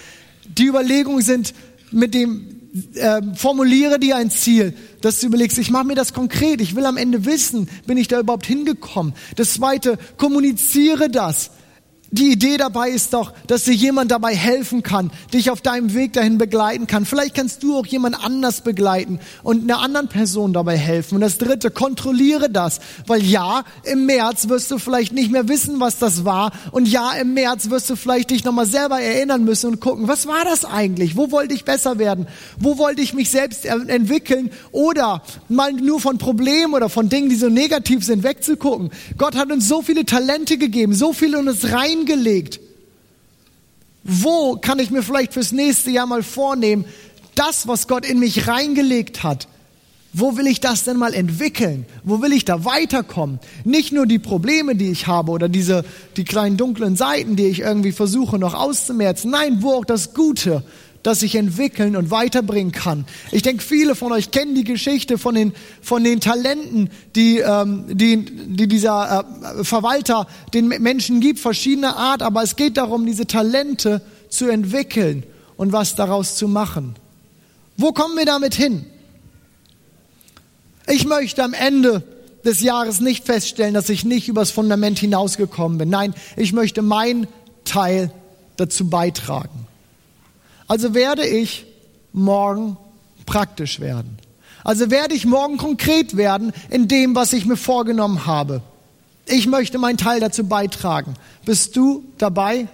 Die 0.46 0.66
Überlegungen 0.66 1.24
sind 1.24 1.54
mit 1.92 2.14
dem, 2.14 2.59
äh, 2.96 3.22
formuliere 3.36 4.00
dir 4.00 4.16
ein 4.18 4.30
Ziel, 4.30 4.74
dass 5.02 5.20
du 5.20 5.28
überlegst, 5.28 5.58
ich 5.58 5.72
mache 5.72 5.86
mir 5.86 5.96
das 5.96 6.14
konkret, 6.14 6.62
ich 6.62 6.76
will 6.76 6.86
am 6.86 6.98
Ende 6.98 7.26
wissen, 7.26 7.70
bin 7.88 7.98
ich 7.98 8.08
da 8.08 8.20
überhaupt 8.20 8.46
hingekommen. 8.46 9.14
Das 9.36 9.54
zweite, 9.54 9.98
kommuniziere 10.18 11.10
das. 11.10 11.52
Die 12.12 12.32
Idee 12.32 12.58
dabei 12.58 12.90
ist 12.90 13.14
doch, 13.14 13.34
dass 13.46 13.66
dir 13.66 13.74
jemand 13.74 14.10
dabei 14.10 14.36
helfen 14.36 14.82
kann, 14.82 15.12
dich 15.32 15.52
auf 15.52 15.62
deinem 15.62 15.94
Weg 15.94 16.14
dahin 16.14 16.40
begleiten 16.40 16.88
kann. 16.88 17.06
Vielleicht 17.06 17.36
kannst 17.36 17.62
du 17.62 17.78
auch 17.78 17.86
jemand 17.86 18.24
anders 18.24 18.62
begleiten 18.62 19.20
und 19.44 19.64
einer 19.64 19.80
anderen 19.80 20.08
Person 20.08 20.52
dabei 20.52 20.76
helfen. 20.76 21.16
Und 21.16 21.22
das 21.22 21.38
dritte, 21.38 21.70
kontrolliere 21.70 22.50
das. 22.50 22.80
Weil 23.06 23.24
ja, 23.24 23.64
im 23.84 24.08
März 24.08 24.50
wirst 24.50 24.72
du 24.72 24.80
vielleicht 24.80 25.14
nicht 25.14 25.32
mehr 25.32 25.48
wissen, 25.48 25.80
was 25.80 26.00
das 26.00 26.26
war. 26.26 26.52
Und 26.72 26.88
ja, 26.88 27.12
im 27.14 27.36
März 27.36 27.70
wirst 27.70 27.90
du 27.92 27.96
vielleicht 27.96 28.32
dich 28.32 28.44
nochmal 28.44 28.66
selber 28.66 29.00
erinnern 29.00 29.44
müssen 29.44 29.68
und 29.68 29.80
gucken, 29.80 30.08
was 30.08 30.26
war 30.26 30.44
das 30.46 30.66
eigentlich? 30.66 31.16
Wo 31.16 31.30
wollte 31.30 31.54
ich 31.54 31.64
besser 31.64 32.00
werden? 32.00 32.26
Wo 32.58 32.80
wollte 32.80 33.02
ich 33.02 33.14
mich 33.14 33.30
selbst 33.30 33.66
entwickeln? 33.66 34.50
Oder 34.72 35.22
mal 35.48 35.74
nur 35.74 36.00
von 36.00 36.18
Problemen 36.18 36.74
oder 36.74 36.90
von 36.90 37.08
Dingen, 37.10 37.30
die 37.30 37.36
so 37.36 37.50
negativ 37.50 38.04
sind, 38.04 38.24
wegzugucken. 38.24 38.90
Gott 39.18 39.36
hat 39.36 39.52
uns 39.52 39.68
so 39.68 39.84
viele 39.84 40.06
Talente 40.06 40.58
gegeben, 40.58 40.96
so 40.96 41.14
viel 41.14 41.36
in 41.36 41.48
uns 41.48 41.72
rein 41.72 41.99
hingelegt. 42.00 42.60
Wo 44.04 44.56
kann 44.56 44.80
ich 44.80 44.92
mir 44.92 45.04
vielleicht 45.04 45.34
fürs 45.34 45.52
nächste 45.52 45.92
Jahr 45.92 46.06
mal 46.06 46.24
vornehmen, 46.24 46.86
das, 47.36 47.68
was 47.68 47.88
Gott 47.88 48.06
in 48.06 48.20
mich 48.20 48.48
reingelegt 48.48 49.24
hat, 49.24 49.48
wo 50.12 50.38
will 50.38 50.48
ich 50.48 50.60
das 50.60 50.86
denn 50.86 50.98
mal 50.98 51.14
entwickeln? 51.14 51.86
Wo 52.04 52.22
will 52.22 52.34
ich 52.34 52.44
da 52.44 52.66
weiterkommen? 52.66 53.40
Nicht 53.64 53.92
nur 53.92 54.08
die 54.08 54.18
Probleme, 54.18 54.76
die 54.76 54.90
ich 54.90 55.06
habe 55.06 55.32
oder 55.32 55.48
diese, 55.48 55.86
die 56.18 56.24
kleinen 56.24 56.58
dunklen 56.58 56.96
Seiten, 56.96 57.36
die 57.36 57.46
ich 57.46 57.60
irgendwie 57.60 57.92
versuche 57.92 58.40
noch 58.40 58.56
auszumerzen. 58.56 59.30
Nein, 59.30 59.62
wo 59.62 59.74
auch 59.74 59.86
das 59.86 60.16
Gute, 60.16 60.64
das 61.04 61.24
ich 61.24 61.36
entwickeln 61.36 61.96
und 61.96 62.12
weiterbringen 62.12 62.72
kann. 62.72 63.06
Ich 63.32 63.42
denke, 63.42 63.64
viele 63.64 63.96
von 63.96 64.12
euch 64.12 64.32
kennen 64.32 64.56
die 64.56 64.64
Geschichte 64.64 65.18
von 65.18 65.36
den, 65.36 65.54
von 65.82 66.04
den 66.04 66.20
Talenten, 66.20 66.90
die, 67.16 67.40
ähm, 67.40 67.86
die, 67.88 68.26
die 68.26 68.68
dieser 68.68 69.26
äh, 69.60 69.64
Verwalter 69.64 70.28
den 70.54 70.68
Menschen 70.68 71.22
gibt, 71.22 71.40
verschiedener 71.40 71.96
Art, 71.96 72.22
aber 72.22 72.44
es 72.44 72.56
geht 72.56 72.78
darum, 72.78 73.06
diese 73.06 73.28
Talente 73.28 74.02
zu 74.30 74.48
entwickeln 74.48 75.24
und 75.58 75.72
was 75.72 75.96
daraus 75.96 76.36
zu 76.36 76.48
machen. 76.48 76.96
Wo 77.78 77.92
kommen 77.94 78.18
wir 78.18 78.26
damit 78.26 78.56
hin? 78.56 78.86
Ich 80.88 81.06
möchte 81.06 81.44
am 81.44 81.54
Ende 81.54 82.04
des 82.44 82.62
Jahres 82.62 83.00
nicht 83.00 83.26
feststellen, 83.26 83.74
dass 83.74 83.90
ich 83.90 84.04
nicht 84.04 84.28
übers 84.28 84.52
Fundament 84.52 85.00
hinausgekommen 85.00 85.78
bin. 85.78 85.90
Nein, 85.90 86.14
ich 86.36 86.52
möchte 86.52 86.82
meinen 86.82 87.28
Teil 87.64 88.12
dazu 88.58 88.90
beitragen. 88.90 89.69
Also 90.70 90.94
werde 90.94 91.28
ich 91.28 91.66
morgen 92.14 92.78
praktisch 93.26 93.80
werden. 93.80 94.20
Also 94.64 94.92
werde 94.92 95.16
ich 95.16 95.26
morgen 95.26 95.58
konkret 95.58 96.16
werden 96.16 96.54
in 96.70 96.88
dem, 96.88 97.16
was 97.16 97.34
ich 97.34 97.46
mir 97.46 97.58
vorgenommen 97.58 98.28
habe. 98.28 98.62
Ich 99.26 99.48
möchte 99.48 99.80
meinen 99.80 99.98
Teil 99.98 100.20
dazu 100.20 100.44
beitragen. 100.44 101.16
Bist 101.44 101.76
du 101.76 102.04
dabei? 102.20 102.68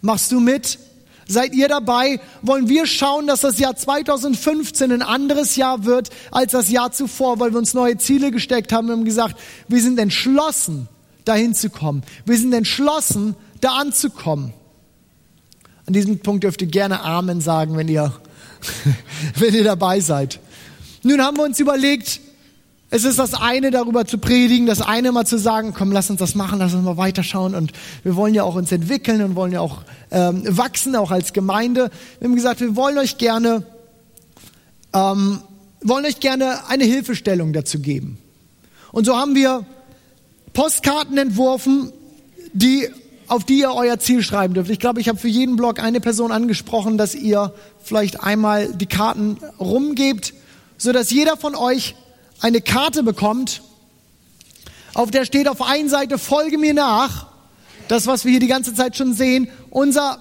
Machst 0.00 0.30
du 0.30 0.38
mit? 0.38 0.78
Seid 1.26 1.54
ihr 1.54 1.66
dabei? 1.66 2.20
Wollen 2.42 2.68
wir 2.68 2.86
schauen, 2.86 3.26
dass 3.26 3.40
das 3.40 3.58
Jahr 3.58 3.74
2015 3.74 4.92
ein 4.92 5.02
anderes 5.02 5.56
Jahr 5.56 5.84
wird 5.84 6.10
als 6.30 6.52
das 6.52 6.70
Jahr 6.70 6.92
zuvor, 6.92 7.40
weil 7.40 7.50
wir 7.50 7.58
uns 7.58 7.74
neue 7.74 7.98
Ziele 7.98 8.30
gesteckt 8.30 8.72
haben 8.72 8.86
und 8.86 8.98
haben 8.98 9.04
gesagt, 9.04 9.40
wir 9.66 9.82
sind 9.82 9.98
entschlossen, 9.98 10.88
dahin 11.24 11.52
zu 11.52 11.68
kommen. 11.68 12.04
Wir 12.26 12.38
sind 12.38 12.52
entschlossen, 12.52 13.34
da 13.60 13.72
anzukommen. 13.72 14.52
An 15.86 15.92
diesem 15.92 16.18
Punkt 16.18 16.44
dürft 16.44 16.62
ihr 16.62 16.68
gerne 16.68 17.02
Amen 17.02 17.40
sagen, 17.40 17.76
wenn 17.76 17.88
ihr, 17.88 18.12
wenn 19.38 19.54
ihr 19.54 19.64
dabei 19.64 20.00
seid. 20.00 20.40
Nun 21.02 21.20
haben 21.20 21.36
wir 21.36 21.44
uns 21.44 21.60
überlegt, 21.60 22.20
es 22.88 23.04
ist 23.04 23.18
das 23.18 23.34
eine, 23.34 23.70
darüber 23.70 24.04
zu 24.06 24.18
predigen, 24.18 24.66
das 24.66 24.80
eine 24.80 25.10
mal 25.12 25.26
zu 25.26 25.36
sagen, 25.36 25.74
komm, 25.76 25.90
lass 25.92 26.10
uns 26.10 26.20
das 26.20 26.34
machen, 26.34 26.60
lass 26.60 26.74
uns 26.74 26.84
mal 26.84 26.96
weiterschauen 26.96 27.54
und 27.54 27.72
wir 28.04 28.14
wollen 28.14 28.34
ja 28.34 28.44
auch 28.44 28.54
uns 28.54 28.70
entwickeln 28.72 29.20
und 29.20 29.34
wollen 29.34 29.52
ja 29.52 29.60
auch 29.60 29.82
ähm, 30.10 30.44
wachsen, 30.46 30.94
auch 30.94 31.10
als 31.10 31.32
Gemeinde. 31.32 31.90
Wir 32.20 32.28
haben 32.28 32.36
gesagt, 32.36 32.60
wir 32.60 32.76
wollen 32.76 32.96
euch 32.96 33.18
gerne, 33.18 33.64
ähm, 34.92 35.40
wollen 35.82 36.06
euch 36.06 36.20
gerne 36.20 36.68
eine 36.68 36.84
Hilfestellung 36.84 37.52
dazu 37.52 37.80
geben. 37.80 38.18
Und 38.92 39.06
so 39.06 39.16
haben 39.16 39.34
wir 39.34 39.66
Postkarten 40.52 41.18
entworfen, 41.18 41.92
die 42.52 42.88
auf 43.34 43.42
die 43.42 43.58
ihr 43.58 43.74
euer 43.74 43.98
Ziel 43.98 44.22
schreiben 44.22 44.54
dürft. 44.54 44.70
Ich 44.70 44.78
glaube, 44.78 45.00
ich 45.00 45.08
habe 45.08 45.18
für 45.18 45.26
jeden 45.26 45.56
Blog 45.56 45.80
eine 45.80 46.00
Person 46.00 46.30
angesprochen, 46.30 46.96
dass 46.96 47.16
ihr 47.16 47.52
vielleicht 47.82 48.22
einmal 48.22 48.72
die 48.72 48.86
Karten 48.86 49.38
rumgebt, 49.58 50.34
so 50.78 50.92
dass 50.92 51.10
jeder 51.10 51.36
von 51.36 51.56
euch 51.56 51.96
eine 52.40 52.60
Karte 52.60 53.02
bekommt, 53.02 53.62
auf 54.94 55.10
der 55.10 55.24
steht 55.24 55.48
auf 55.48 55.60
einer 55.62 55.88
Seite 55.88 56.16
Folge 56.18 56.58
mir 56.58 56.74
nach. 56.74 57.26
Das, 57.88 58.06
was 58.06 58.24
wir 58.24 58.30
hier 58.30 58.40
die 58.40 58.46
ganze 58.46 58.72
Zeit 58.72 58.96
schon 58.96 59.14
sehen, 59.14 59.48
unser 59.68 60.18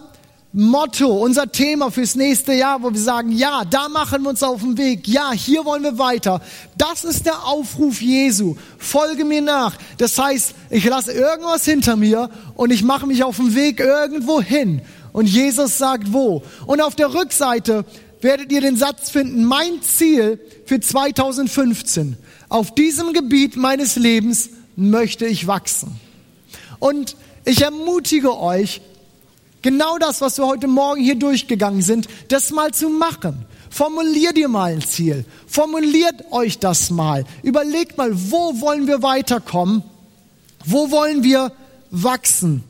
Motto, 0.56 1.08
unser 1.08 1.52
Thema 1.52 1.90
fürs 1.90 2.14
nächste 2.14 2.54
Jahr, 2.54 2.84
wo 2.84 2.94
wir 2.94 3.00
sagen, 3.00 3.32
ja, 3.32 3.64
da 3.66 3.90
machen 3.90 4.22
wir 4.22 4.30
uns 4.30 4.44
auf 4.44 4.62
den 4.62 4.78
Weg, 4.78 5.08
ja, 5.08 5.32
hier 5.32 5.66
wollen 5.66 5.82
wir 5.82 5.98
weiter. 5.98 6.42
Das 6.78 7.04
ist 7.04 7.26
der 7.26 7.48
Aufruf 7.48 8.00
Jesu. 8.04 8.56
Folge 8.78 9.26
mir 9.26 9.42
nach. 9.42 9.76
Das 9.98 10.16
heißt, 10.20 10.54
ich 10.70 10.86
lasse 10.86 11.12
irgendwas 11.12 11.66
hinter 11.66 11.96
mir 11.96 12.30
und 12.54 12.72
ich 12.72 12.84
mache 12.84 13.08
mich 13.08 13.24
auf 13.24 13.38
den 13.38 13.56
Weg 13.56 13.80
irgendwo 13.80 14.42
hin. 14.42 14.84
Und 15.12 15.28
Jesus 15.28 15.80
sagt 15.80 16.14
wo. 16.14 16.44
Und 16.68 16.82
auf 16.82 16.96
der 16.96 17.16
Rückseite 17.16 17.84
werdet 18.22 18.52
ihr 18.52 18.62
den 18.62 18.78
Satz 18.78 19.10
finden, 19.10 19.46
mein 19.46 19.82
Ziel 19.82 20.40
für 20.68 20.80
2015. 20.80 22.16
Auf 22.50 22.76
diesem 22.76 23.14
Gebiet 23.14 23.58
meines 23.58 23.96
Lebens 23.96 24.52
möchte 24.76 25.26
ich 25.26 25.48
wachsen. 25.48 26.00
Und 26.78 27.16
ich 27.44 27.64
ermutige 27.64 28.40
euch, 28.40 28.82
Genau 29.64 29.98
das, 29.98 30.22
was 30.22 30.38
wir 30.38 30.46
heute 30.46 30.68
Morgen 30.68 31.02
hier 31.02 31.16
durchgegangen 31.16 31.82
sind, 31.82 32.08
das 32.28 32.52
mal 32.52 32.72
zu 32.72 32.90
machen. 32.90 33.46
Formuliert 33.70 34.38
ihr 34.38 34.50
mal 34.50 34.74
ein 34.74 34.82
Ziel. 34.82 35.26
Formuliert 35.48 36.32
euch 36.32 36.60
das 36.60 36.92
mal. 36.92 37.26
Überlegt 37.42 37.98
mal, 37.98 38.12
wo 38.14 38.62
wollen 38.62 38.88
wir 38.88 39.02
weiterkommen? 39.02 39.82
Wo 40.66 40.92
wollen 40.92 41.24
wir 41.24 41.54
wachsen? 41.90 42.64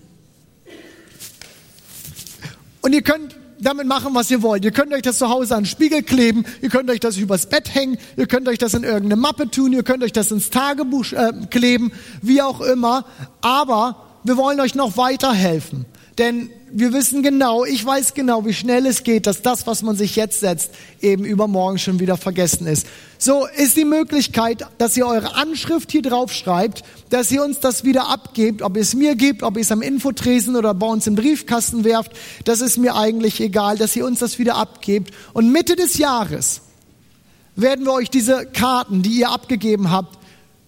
Und 2.82 2.94
ihr 2.94 3.02
könnt 3.02 3.36
damit 3.60 3.88
machen, 3.88 4.14
was 4.14 4.30
ihr 4.30 4.42
wollt. 4.42 4.64
Ihr 4.64 4.72
könnt 4.72 4.94
euch 4.94 5.02
das 5.02 5.18
zu 5.18 5.30
Hause 5.30 5.56
an 5.56 5.64
den 5.64 5.70
Spiegel 5.70 6.04
kleben, 6.04 6.46
ihr 6.62 6.70
könnt 6.70 6.90
euch 6.90 7.00
das 7.00 7.18
übers 7.18 7.48
Bett 7.48 7.74
hängen, 7.74 7.98
ihr 8.18 8.28
könnt 8.28 8.48
euch 8.48 8.58
das 8.58 8.74
in 8.74 8.84
irgendeine 8.84 9.16
Mappe 9.16 9.50
tun, 9.50 9.74
ihr 9.74 9.84
könnt 9.84 10.04
euch 10.04 10.12
das 10.12 10.32
ins 10.32 10.50
Tagebuch 10.50 11.12
äh, 11.14 11.32
kleben, 11.50 11.92
wie 12.22 12.42
auch 12.42 12.62
immer. 12.62 13.06
Aber 13.42 14.20
wir 14.24 14.38
wollen 14.38 14.60
euch 14.60 14.76
noch 14.76 14.98
weiterhelfen. 14.98 15.86
Denn 16.18 16.52
wir 16.72 16.94
wissen 16.94 17.24
genau, 17.24 17.66
ich 17.66 17.84
weiß 17.84 18.14
genau, 18.14 18.46
wie 18.46 18.54
schnell 18.54 18.86
es 18.86 19.04
geht, 19.04 19.26
dass 19.26 19.42
das, 19.42 19.66
was 19.66 19.82
man 19.82 19.96
sich 19.96 20.16
jetzt 20.16 20.40
setzt, 20.42 20.72
eben 21.02 21.26
übermorgen 21.26 21.80
schon 21.80 22.00
wieder 22.00 22.18
vergessen 22.18 22.68
ist. 22.68 22.86
So 23.18 23.48
ist 23.58 23.78
die 23.78 23.86
Möglichkeit, 23.86 24.68
dass 24.78 24.96
ihr 24.96 25.08
eure 25.08 25.36
Anschrift 25.36 25.92
hier 25.92 26.04
drauf 26.04 26.32
schreibt, 26.32 26.84
dass 27.10 27.32
ihr 27.32 27.44
uns 27.44 27.60
das 27.60 27.84
wieder 27.84 28.10
abgebt, 28.10 28.62
ob 28.62 28.76
ihr 28.76 28.84
es 28.84 28.94
mir 28.94 29.16
gebt, 29.16 29.42
ob 29.42 29.56
ihr 29.56 29.62
es 29.62 29.72
am 29.72 29.82
Infotresen 29.82 30.56
oder 30.56 30.76
bei 30.76 30.88
uns 30.88 31.08
im 31.08 31.16
Briefkasten 31.16 31.84
werft, 31.84 32.12
das 32.46 32.62
ist 32.62 32.78
mir 32.78 32.96
eigentlich 32.96 33.40
egal, 33.40 33.78
dass 33.78 33.96
ihr 33.96 34.06
uns 34.06 34.20
das 34.20 34.38
wieder 34.38 34.56
abgebt. 34.56 35.12
Und 35.34 35.52
Mitte 35.52 35.76
des 35.76 35.98
Jahres 35.98 36.62
werden 37.56 37.86
wir 37.86 37.94
euch 37.94 38.12
diese 38.12 38.46
Karten, 38.46 39.02
die 39.02 39.20
ihr 39.20 39.30
abgegeben 39.30 39.90
habt, 39.90 40.20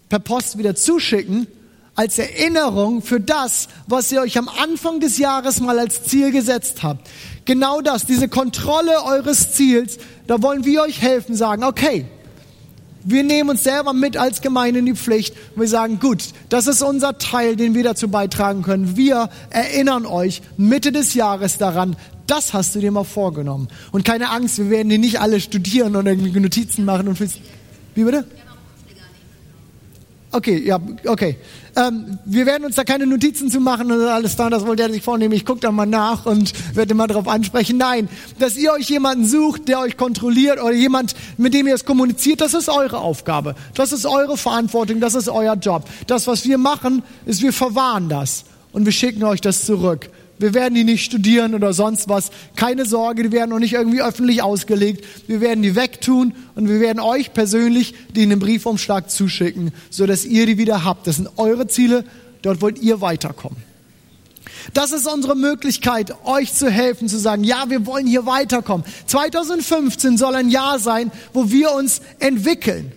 per 0.09 0.19
Post 0.19 0.57
wieder 0.57 0.75
zuschicken 0.75 1.47
als 1.95 2.19
Erinnerung 2.19 3.01
für 3.01 3.19
das, 3.19 3.69
was 3.87 4.11
ihr 4.11 4.21
euch 4.21 4.37
am 4.37 4.49
Anfang 4.49 4.99
des 4.99 5.17
Jahres 5.17 5.61
mal 5.61 5.79
als 5.79 6.03
Ziel 6.03 6.31
gesetzt 6.31 6.83
habt. 6.83 7.07
Genau 7.45 7.81
das, 7.81 8.05
diese 8.05 8.27
Kontrolle 8.27 9.03
eures 9.05 9.53
Ziels, 9.53 9.97
da 10.27 10.41
wollen 10.41 10.65
wir 10.65 10.83
euch 10.83 11.01
helfen, 11.01 11.35
sagen, 11.35 11.63
okay, 11.63 12.05
wir 13.07 13.23
nehmen 13.23 13.51
uns 13.51 13.63
selber 13.63 13.93
mit 13.93 14.17
als 14.17 14.41
Gemeinde 14.41 14.79
in 14.79 14.87
die 14.87 14.95
Pflicht 14.95 15.35
und 15.53 15.61
wir 15.61 15.67
sagen, 15.67 15.99
gut, 15.99 16.23
das 16.49 16.65
ist 16.67 16.81
unser 16.81 17.17
Teil, 17.19 17.55
den 17.55 17.75
wir 17.75 17.83
dazu 17.83 18.09
beitragen 18.09 18.63
können. 18.63 18.97
Wir 18.97 19.29
erinnern 19.51 20.07
euch 20.07 20.41
Mitte 20.57 20.91
des 20.91 21.13
Jahres 21.13 21.59
daran, 21.59 21.95
das 22.25 22.53
hast 22.53 22.73
du 22.73 22.79
dir 22.79 22.91
mal 22.91 23.03
vorgenommen. 23.03 23.67
Und 23.91 24.03
keine 24.03 24.31
Angst, 24.31 24.57
wir 24.57 24.71
werden 24.71 24.89
die 24.89 24.97
nicht 24.97 25.21
alle 25.21 25.39
studieren 25.39 25.95
und 25.95 26.07
irgendwie 26.07 26.39
Notizen 26.39 26.83
machen 26.83 27.07
und 27.07 27.19
wie 27.19 28.03
bitte? 28.03 28.25
Okay, 30.35 30.61
ja, 30.65 30.81
okay. 31.07 31.37
Ähm, 31.77 32.19
wir 32.25 32.45
werden 32.45 32.65
uns 32.65 32.75
da 32.75 32.83
keine 32.83 33.07
Notizen 33.07 33.49
zu 33.49 33.61
machen 33.61 33.89
und 33.89 34.01
alles 34.01 34.35
da, 34.35 34.49
das 34.49 34.67
wollte 34.67 34.83
er 34.83 34.91
sich 34.91 35.01
vornehmen. 35.01 35.33
Ich 35.33 35.45
gucke 35.45 35.61
da 35.61 35.71
mal 35.71 35.85
nach 35.85 36.25
und 36.25 36.51
werde 36.75 36.93
mal 36.93 37.07
darauf 37.07 37.29
ansprechen. 37.29 37.77
Nein, 37.77 38.09
dass 38.37 38.57
ihr 38.57 38.73
euch 38.73 38.89
jemanden 38.89 39.25
sucht, 39.25 39.69
der 39.69 39.79
euch 39.79 39.95
kontrolliert 39.95 40.61
oder 40.61 40.73
jemand, 40.73 41.15
mit 41.37 41.53
dem 41.53 41.67
ihr 41.67 41.73
es 41.73 41.85
kommuniziert, 41.85 42.41
das 42.41 42.53
ist 42.53 42.67
eure 42.67 42.97
Aufgabe. 42.97 43.55
Das 43.75 43.93
ist 43.93 44.05
eure 44.05 44.35
Verantwortung, 44.35 44.99
das 44.99 45.15
ist 45.15 45.29
euer 45.29 45.55
Job. 45.55 45.85
Das, 46.07 46.27
was 46.27 46.43
wir 46.43 46.57
machen, 46.57 47.01
ist, 47.25 47.41
wir 47.41 47.53
verwahren 47.53 48.09
das 48.09 48.43
und 48.73 48.83
wir 48.83 48.91
schicken 48.91 49.23
euch 49.23 49.39
das 49.39 49.63
zurück. 49.63 50.09
Wir 50.37 50.53
werden 50.53 50.75
die 50.75 50.83
nicht 50.83 51.05
studieren 51.05 51.55
oder 51.55 51.73
sonst 51.73 52.09
was. 52.09 52.29
Keine 52.55 52.85
Sorge, 52.85 53.23
die 53.23 53.31
werden 53.31 53.51
noch 53.51 53.59
nicht 53.59 53.73
irgendwie 53.73 54.01
öffentlich 54.01 54.43
ausgelegt. 54.43 55.05
Wir 55.27 55.39
werden 55.39 55.63
die 55.63 55.75
wegtun 55.75 56.33
und 56.55 56.67
wir 56.67 56.79
werden 56.79 56.99
euch 56.99 57.33
persönlich 57.33 57.95
die 58.15 58.23
in 58.23 58.29
den 58.29 58.39
Briefumschlag 58.39 59.09
zuschicken, 59.09 59.71
so 59.89 60.05
dass 60.05 60.25
ihr 60.25 60.45
die 60.45 60.57
wieder 60.57 60.83
habt. 60.83 61.07
Das 61.07 61.15
sind 61.17 61.29
eure 61.37 61.67
Ziele. 61.67 62.03
Dort 62.41 62.61
wollt 62.61 62.79
ihr 62.79 63.01
weiterkommen. 63.01 63.57
Das 64.73 64.91
ist 64.91 65.07
unsere 65.07 65.35
Möglichkeit, 65.35 66.13
euch 66.25 66.53
zu 66.53 66.69
helfen, 66.69 67.07
zu 67.07 67.17
sagen, 67.17 67.43
ja, 67.43 67.65
wir 67.69 67.85
wollen 67.85 68.07
hier 68.07 68.25
weiterkommen. 68.25 68.85
2015 69.05 70.17
soll 70.17 70.35
ein 70.35 70.49
Jahr 70.49 70.79
sein, 70.79 71.11
wo 71.33 71.49
wir 71.49 71.71
uns 71.71 72.01
entwickeln. 72.19 72.91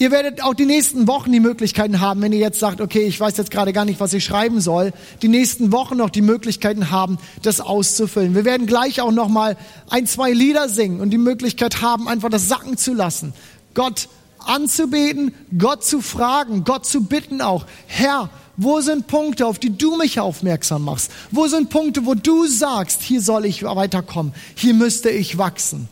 Ihr 0.00 0.10
werdet 0.10 0.42
auch 0.42 0.54
die 0.54 0.64
nächsten 0.64 1.06
Wochen 1.08 1.30
die 1.30 1.40
Möglichkeiten 1.40 2.00
haben, 2.00 2.22
wenn 2.22 2.32
ihr 2.32 2.38
jetzt 2.38 2.58
sagt, 2.58 2.80
okay, 2.80 3.02
ich 3.02 3.20
weiß 3.20 3.36
jetzt 3.36 3.50
gerade 3.50 3.74
gar 3.74 3.84
nicht, 3.84 4.00
was 4.00 4.14
ich 4.14 4.24
schreiben 4.24 4.62
soll, 4.62 4.94
die 5.20 5.28
nächsten 5.28 5.72
Wochen 5.72 5.98
noch 5.98 6.08
die 6.08 6.22
Möglichkeiten 6.22 6.90
haben, 6.90 7.18
das 7.42 7.60
auszufüllen. 7.60 8.34
Wir 8.34 8.46
werden 8.46 8.66
gleich 8.66 9.02
auch 9.02 9.12
noch 9.12 9.28
mal 9.28 9.58
ein, 9.90 10.06
zwei 10.06 10.32
Lieder 10.32 10.70
singen 10.70 11.02
und 11.02 11.10
die 11.10 11.18
Möglichkeit 11.18 11.82
haben, 11.82 12.08
einfach 12.08 12.30
das 12.30 12.48
sacken 12.48 12.78
zu 12.78 12.94
lassen. 12.94 13.34
Gott 13.74 14.08
anzubeten, 14.38 15.34
Gott 15.58 15.84
zu 15.84 16.00
fragen, 16.00 16.64
Gott 16.64 16.86
zu 16.86 17.04
bitten 17.04 17.42
auch. 17.42 17.66
Herr, 17.86 18.30
wo 18.56 18.80
sind 18.80 19.06
Punkte, 19.06 19.46
auf 19.46 19.58
die 19.58 19.76
du 19.76 19.98
mich 19.98 20.18
aufmerksam 20.18 20.82
machst? 20.82 21.10
Wo 21.30 21.46
sind 21.46 21.68
Punkte, 21.68 22.06
wo 22.06 22.14
du 22.14 22.46
sagst, 22.46 23.02
hier 23.02 23.20
soll 23.20 23.44
ich 23.44 23.64
weiterkommen, 23.64 24.32
hier 24.54 24.72
müsste 24.72 25.10
ich 25.10 25.36
wachsen? 25.36 25.90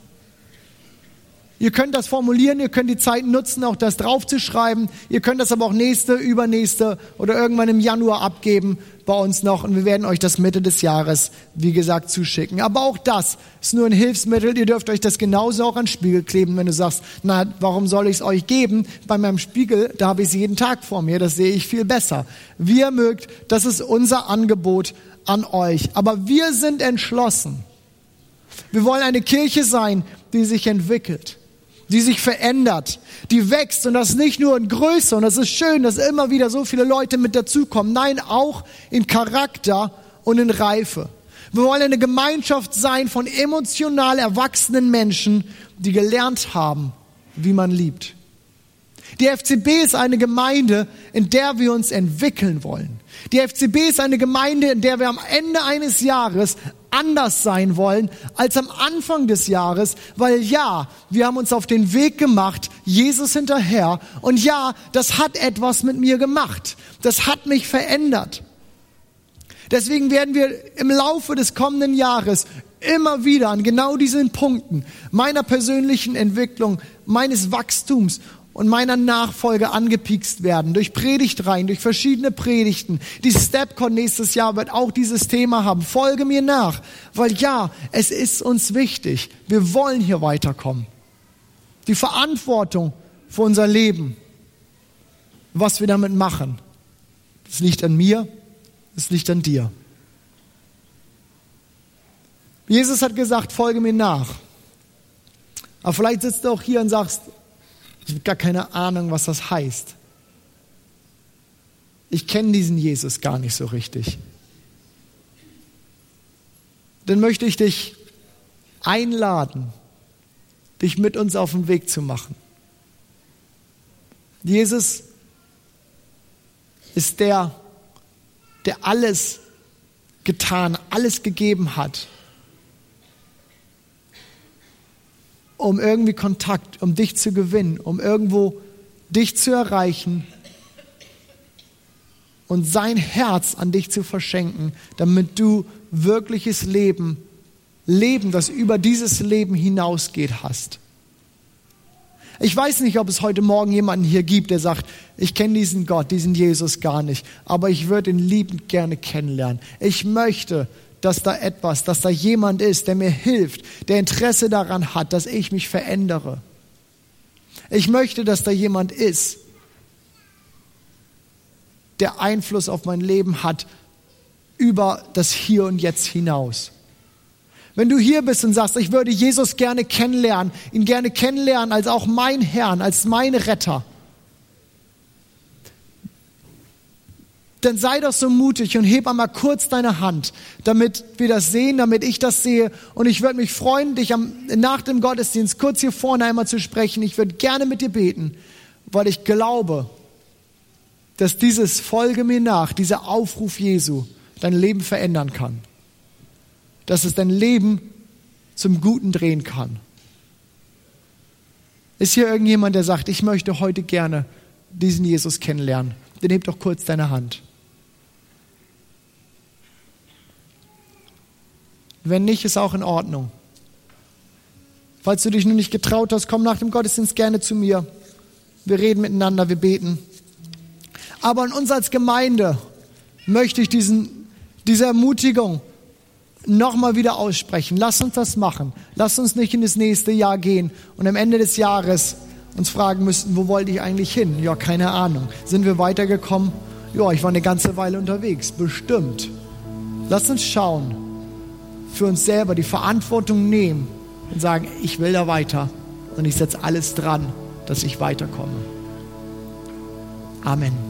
Ihr 1.60 1.72
könnt 1.72 1.96
das 1.96 2.06
formulieren, 2.06 2.60
ihr 2.60 2.68
könnt 2.68 2.88
die 2.88 2.96
Zeit 2.96 3.26
nutzen, 3.26 3.64
auch 3.64 3.74
das 3.74 3.96
draufzuschreiben. 3.96 4.88
Ihr 5.08 5.20
könnt 5.20 5.40
das 5.40 5.50
aber 5.50 5.64
auch 5.64 5.72
nächste, 5.72 6.14
übernächste 6.14 6.98
oder 7.18 7.34
irgendwann 7.34 7.68
im 7.68 7.80
Januar 7.80 8.22
abgeben 8.22 8.78
bei 9.06 9.14
uns 9.14 9.42
noch 9.42 9.64
und 9.64 9.74
wir 9.74 9.84
werden 9.84 10.06
euch 10.06 10.20
das 10.20 10.38
Mitte 10.38 10.62
des 10.62 10.82
Jahres, 10.82 11.32
wie 11.56 11.72
gesagt, 11.72 12.10
zuschicken. 12.10 12.60
Aber 12.60 12.82
auch 12.82 12.96
das 12.96 13.38
ist 13.60 13.74
nur 13.74 13.86
ein 13.86 13.92
Hilfsmittel. 13.92 14.56
Ihr 14.56 14.66
dürft 14.66 14.88
euch 14.88 15.00
das 15.00 15.18
genauso 15.18 15.64
auch 15.64 15.74
an 15.74 15.86
den 15.86 15.88
Spiegel 15.88 16.22
kleben, 16.22 16.56
wenn 16.56 16.66
du 16.66 16.72
sagst, 16.72 17.02
na, 17.24 17.52
warum 17.58 17.88
soll 17.88 18.06
ich 18.06 18.16
es 18.16 18.22
euch 18.22 18.46
geben? 18.46 18.86
Bei 19.08 19.18
meinem 19.18 19.38
Spiegel, 19.38 19.92
da 19.98 20.08
habe 20.08 20.22
ich 20.22 20.28
es 20.28 20.34
jeden 20.34 20.54
Tag 20.54 20.84
vor 20.84 21.02
mir, 21.02 21.18
das 21.18 21.34
sehe 21.34 21.52
ich 21.52 21.66
viel 21.66 21.84
besser. 21.84 22.24
Wie 22.58 22.80
ihr 22.80 22.92
mögt, 22.92 23.26
das 23.50 23.64
ist 23.64 23.80
unser 23.80 24.30
Angebot 24.30 24.94
an 25.24 25.44
euch. 25.44 25.90
Aber 25.94 26.28
wir 26.28 26.52
sind 26.52 26.82
entschlossen. 26.82 27.64
Wir 28.70 28.84
wollen 28.84 29.02
eine 29.02 29.22
Kirche 29.22 29.64
sein, 29.64 30.04
die 30.32 30.44
sich 30.44 30.68
entwickelt 30.68 31.37
die 31.88 32.00
sich 32.00 32.20
verändert, 32.20 33.00
die 33.30 33.50
wächst 33.50 33.86
und 33.86 33.94
das 33.94 34.14
nicht 34.14 34.40
nur 34.40 34.56
in 34.56 34.68
Größe 34.68 35.16
und 35.16 35.22
das 35.22 35.36
ist 35.36 35.48
schön, 35.48 35.82
dass 35.82 35.96
immer 35.96 36.30
wieder 36.30 36.50
so 36.50 36.64
viele 36.64 36.84
Leute 36.84 37.18
mit 37.18 37.34
dazukommen, 37.34 37.92
nein, 37.92 38.20
auch 38.20 38.64
in 38.90 39.06
Charakter 39.06 39.92
und 40.24 40.38
in 40.38 40.50
Reife. 40.50 41.08
Wir 41.52 41.62
wollen 41.62 41.82
eine 41.82 41.98
Gemeinschaft 41.98 42.74
sein 42.74 43.08
von 43.08 43.26
emotional 43.26 44.18
erwachsenen 44.18 44.90
Menschen, 44.90 45.44
die 45.78 45.92
gelernt 45.92 46.54
haben, 46.54 46.92
wie 47.36 47.52
man 47.52 47.70
liebt. 47.70 48.14
Die 49.20 49.26
FCB 49.26 49.84
ist 49.84 49.94
eine 49.94 50.18
Gemeinde, 50.18 50.86
in 51.12 51.30
der 51.30 51.58
wir 51.58 51.72
uns 51.72 51.90
entwickeln 51.90 52.62
wollen. 52.62 53.00
Die 53.32 53.40
FCB 53.40 53.88
ist 53.88 54.00
eine 54.00 54.18
Gemeinde, 54.18 54.70
in 54.70 54.80
der 54.80 55.00
wir 55.00 55.08
am 55.08 55.18
Ende 55.30 55.64
eines 55.64 56.00
Jahres 56.00 56.56
anders 56.90 57.42
sein 57.42 57.76
wollen 57.76 58.10
als 58.34 58.56
am 58.56 58.68
Anfang 58.70 59.26
des 59.26 59.46
Jahres, 59.46 59.94
weil 60.16 60.40
ja, 60.42 60.88
wir 61.10 61.26
haben 61.26 61.36
uns 61.36 61.52
auf 61.52 61.66
den 61.66 61.92
Weg 61.92 62.18
gemacht, 62.18 62.70
Jesus 62.84 63.32
hinterher 63.32 64.00
und 64.20 64.42
ja, 64.42 64.74
das 64.92 65.18
hat 65.18 65.36
etwas 65.36 65.82
mit 65.82 65.98
mir 65.98 66.18
gemacht. 66.18 66.76
Das 67.02 67.26
hat 67.26 67.46
mich 67.46 67.68
verändert. 67.68 68.42
Deswegen 69.70 70.10
werden 70.10 70.34
wir 70.34 70.78
im 70.78 70.90
Laufe 70.90 71.34
des 71.34 71.54
kommenden 71.54 71.94
Jahres 71.94 72.46
immer 72.80 73.24
wieder 73.24 73.50
an 73.50 73.62
genau 73.62 73.96
diesen 73.96 74.30
Punkten 74.30 74.84
meiner 75.10 75.42
persönlichen 75.42 76.16
Entwicklung, 76.16 76.80
meines 77.06 77.50
Wachstums 77.50 78.20
und 78.58 78.66
meiner 78.66 78.96
Nachfolge 78.96 79.70
angepiekst 79.70 80.42
werden, 80.42 80.74
durch 80.74 80.92
Predigtreihen, 80.92 81.68
durch 81.68 81.78
verschiedene 81.78 82.32
Predigten. 82.32 82.98
Die 83.22 83.30
Stepcon 83.30 83.94
nächstes 83.94 84.34
Jahr 84.34 84.56
wird 84.56 84.72
auch 84.72 84.90
dieses 84.90 85.28
Thema 85.28 85.62
haben. 85.62 85.80
Folge 85.80 86.24
mir 86.24 86.42
nach, 86.42 86.82
weil 87.14 87.32
ja, 87.34 87.70
es 87.92 88.10
ist 88.10 88.42
uns 88.42 88.74
wichtig. 88.74 89.30
Wir 89.46 89.74
wollen 89.74 90.00
hier 90.00 90.22
weiterkommen. 90.22 90.88
Die 91.86 91.94
Verantwortung 91.94 92.92
für 93.28 93.42
unser 93.42 93.68
Leben, 93.68 94.16
was 95.54 95.78
wir 95.78 95.86
damit 95.86 96.12
machen, 96.12 96.58
das 97.48 97.60
liegt 97.60 97.84
an 97.84 97.96
mir, 97.96 98.26
das 98.96 99.10
liegt 99.10 99.30
an 99.30 99.40
dir. 99.40 99.70
Jesus 102.66 103.02
hat 103.02 103.14
gesagt, 103.14 103.52
folge 103.52 103.80
mir 103.80 103.92
nach. 103.92 104.30
Aber 105.84 105.92
vielleicht 105.92 106.22
sitzt 106.22 106.44
du 106.44 106.50
auch 106.50 106.60
hier 106.60 106.80
und 106.80 106.88
sagst, 106.88 107.20
ich 108.08 108.14
habe 108.14 108.24
gar 108.24 108.36
keine 108.36 108.72
Ahnung, 108.72 109.10
was 109.10 109.26
das 109.26 109.50
heißt. 109.50 109.94
Ich 112.08 112.26
kenne 112.26 112.52
diesen 112.52 112.78
Jesus 112.78 113.20
gar 113.20 113.38
nicht 113.38 113.54
so 113.54 113.66
richtig. 113.66 114.16
Dann 117.04 117.20
möchte 117.20 117.44
ich 117.44 117.56
dich 117.56 117.96
einladen, 118.80 119.72
dich 120.80 120.96
mit 120.96 121.18
uns 121.18 121.36
auf 121.36 121.50
den 121.50 121.68
Weg 121.68 121.90
zu 121.90 122.00
machen. 122.00 122.34
Jesus 124.42 125.02
ist 126.94 127.20
der, 127.20 127.54
der 128.64 128.86
alles 128.86 129.40
getan, 130.24 130.78
alles 130.88 131.22
gegeben 131.22 131.76
hat, 131.76 132.08
um 135.58 135.78
irgendwie 135.78 136.14
Kontakt, 136.14 136.80
um 136.80 136.94
dich 136.94 137.16
zu 137.16 137.32
gewinnen, 137.32 137.78
um 137.78 138.00
irgendwo 138.00 138.54
dich 139.10 139.36
zu 139.36 139.52
erreichen 139.52 140.26
und 142.46 142.64
sein 142.66 142.96
Herz 142.96 143.54
an 143.56 143.72
dich 143.72 143.90
zu 143.90 144.02
verschenken, 144.02 144.72
damit 144.96 145.38
du 145.38 145.66
wirkliches 145.90 146.62
Leben, 146.62 147.18
Leben, 147.86 148.30
das 148.30 148.48
über 148.48 148.78
dieses 148.78 149.20
Leben 149.20 149.54
hinausgeht, 149.54 150.42
hast. 150.42 150.78
Ich 152.40 152.54
weiß 152.54 152.80
nicht, 152.80 152.98
ob 152.98 153.08
es 153.08 153.20
heute 153.20 153.42
Morgen 153.42 153.72
jemanden 153.72 154.04
hier 154.04 154.22
gibt, 154.22 154.50
der 154.50 154.60
sagt, 154.60 154.86
ich 155.16 155.34
kenne 155.34 155.54
diesen 155.54 155.86
Gott, 155.86 156.10
diesen 156.12 156.34
Jesus 156.34 156.80
gar 156.80 157.02
nicht, 157.02 157.26
aber 157.44 157.68
ich 157.68 157.88
würde 157.88 158.10
ihn 158.10 158.18
liebend 158.18 158.68
gerne 158.68 158.96
kennenlernen. 158.96 159.58
Ich 159.80 160.04
möchte, 160.04 160.68
dass 161.00 161.22
da 161.22 161.36
etwas, 161.36 161.84
dass 161.84 162.00
da 162.00 162.08
jemand 162.08 162.60
ist, 162.60 162.88
der 162.88 162.94
mir 162.94 163.10
hilft, 163.10 163.62
der 163.88 163.98
Interesse 163.98 164.48
daran 164.48 164.94
hat, 164.94 165.12
dass 165.12 165.26
ich 165.26 165.52
mich 165.52 165.68
verändere. 165.68 166.40
Ich 167.70 167.88
möchte, 167.88 168.24
dass 168.24 168.42
da 168.42 168.50
jemand 168.50 168.92
ist, 168.92 169.38
der 172.00 172.20
Einfluss 172.20 172.68
auf 172.68 172.84
mein 172.84 173.00
Leben 173.00 173.42
hat, 173.42 173.66
über 174.56 175.04
das 175.12 175.32
Hier 175.32 175.64
und 175.64 175.78
Jetzt 175.78 176.06
hinaus. 176.06 176.72
Wenn 177.74 177.88
du 177.88 177.98
hier 177.98 178.22
bist 178.22 178.44
und 178.44 178.54
sagst, 178.54 178.76
ich 178.76 178.90
würde 178.90 179.12
Jesus 179.12 179.56
gerne 179.56 179.84
kennenlernen, 179.84 180.52
ihn 180.72 180.84
gerne 180.84 181.12
kennenlernen 181.12 181.72
als 181.72 181.86
auch 181.86 182.06
mein 182.06 182.40
Herrn, 182.40 182.82
als 182.82 183.04
mein 183.04 183.36
Retter, 183.36 183.84
dann 187.60 187.76
sei 187.76 188.00
doch 188.00 188.12
so 188.12 188.30
mutig 188.30 188.76
und 188.78 188.84
heb 188.84 189.06
einmal 189.06 189.28
kurz 189.28 189.68
deine 189.68 190.00
Hand, 190.00 190.32
damit 190.64 191.04
wir 191.16 191.28
das 191.28 191.50
sehen, 191.50 191.78
damit 191.78 192.04
ich 192.04 192.18
das 192.18 192.42
sehe. 192.42 192.70
Und 192.94 193.06
ich 193.06 193.22
würde 193.22 193.36
mich 193.36 193.52
freuen, 193.52 193.94
dich 193.94 194.14
am, 194.14 194.32
nach 194.56 194.82
dem 194.82 195.00
Gottesdienst 195.00 195.58
kurz 195.58 195.80
hier 195.80 195.92
vorne 195.92 196.24
einmal 196.24 196.46
zu 196.46 196.60
sprechen. 196.60 197.02
Ich 197.02 197.18
würde 197.18 197.34
gerne 197.34 197.66
mit 197.66 197.80
dir 197.80 197.88
beten, 197.88 198.34
weil 198.86 199.08
ich 199.08 199.24
glaube, 199.24 199.90
dass 201.16 201.36
dieses 201.36 201.80
Folge 201.80 202.22
mir 202.22 202.40
nach, 202.40 202.72
dieser 202.72 203.08
Aufruf 203.08 203.58
Jesu, 203.58 204.04
dein 204.40 204.52
Leben 204.52 204.80
verändern 204.80 205.32
kann. 205.32 205.58
Dass 206.86 207.04
es 207.04 207.14
dein 207.14 207.30
Leben 207.30 207.80
zum 208.54 208.80
Guten 208.80 209.10
drehen 209.10 209.42
kann. 209.42 209.80
Ist 211.98 212.14
hier 212.14 212.28
irgendjemand, 212.28 212.76
der 212.76 212.84
sagt, 212.84 213.08
ich 213.08 213.24
möchte 213.24 213.58
heute 213.58 213.82
gerne 213.82 214.24
diesen 214.70 215.04
Jesus 215.04 215.40
kennenlernen? 215.40 215.94
Dann 216.20 216.30
heb 216.30 216.44
doch 216.44 216.60
kurz 216.60 216.84
deine 216.84 217.10
Hand. 217.10 217.42
Wenn 222.08 222.24
nicht, 222.24 222.44
ist 222.44 222.56
auch 222.56 222.74
in 222.74 222.82
Ordnung. 222.82 223.30
Falls 225.02 225.22
du 225.22 225.30
dich 225.30 225.46
noch 225.46 225.54
nicht 225.54 225.70
getraut 225.70 226.12
hast, 226.12 226.28
komm 226.28 226.42
nach 226.42 226.58
dem 226.58 226.70
Gottesdienst 226.70 227.16
gerne 227.16 227.40
zu 227.40 227.54
mir. 227.54 227.86
Wir 228.64 228.78
reden 228.78 229.00
miteinander, 229.00 229.48
wir 229.48 229.56
beten. 229.56 229.98
Aber 231.22 231.42
an 231.42 231.52
uns 231.52 231.70
als 231.70 231.90
Gemeinde 231.90 232.58
möchte 233.26 233.62
ich 233.62 233.68
diesen, 233.68 234.28
diese 234.66 234.86
Ermutigung 234.86 235.60
nochmal 236.46 236.96
wieder 236.96 237.16
aussprechen. 237.16 237.76
Lass 237.76 238.00
uns 238.00 238.14
das 238.14 238.36
machen. 238.36 238.72
Lass 238.94 239.18
uns 239.18 239.36
nicht 239.36 239.54
in 239.54 239.62
das 239.62 239.76
nächste 239.76 240.12
Jahr 240.12 240.38
gehen 240.38 240.70
und 240.96 241.06
am 241.06 241.16
Ende 241.16 241.38
des 241.38 241.56
Jahres 241.56 242.16
uns 242.56 242.70
fragen 242.70 243.04
müssten, 243.04 243.36
wo 243.36 243.48
wollte 243.48 243.70
ich 243.70 243.80
eigentlich 243.80 244.12
hin? 244.12 244.42
Ja, 244.42 244.56
keine 244.56 244.90
Ahnung. 244.90 245.28
Sind 245.44 245.64
wir 245.64 245.78
weitergekommen? 245.78 246.52
Ja, 246.92 247.12
ich 247.12 247.22
war 247.22 247.28
eine 247.28 247.40
ganze 247.40 247.76
Weile 247.76 247.98
unterwegs. 247.98 248.52
Bestimmt. 248.52 249.30
Lass 250.08 250.28
uns 250.28 250.42
schauen, 250.42 251.07
für 251.98 252.06
uns 252.06 252.24
selber 252.24 252.54
die 252.54 252.62
Verantwortung 252.62 253.48
nehmen 253.50 253.88
und 254.32 254.40
sagen, 254.40 254.68
ich 254.82 255.00
will 255.00 255.12
da 255.12 255.26
weiter 255.26 255.68
und 256.16 256.24
ich 256.24 256.36
setze 256.36 256.62
alles 256.62 256.94
dran, 256.94 257.26
dass 257.66 257.82
ich 257.82 258.00
weiterkomme. 258.00 258.54
Amen. 260.44 260.87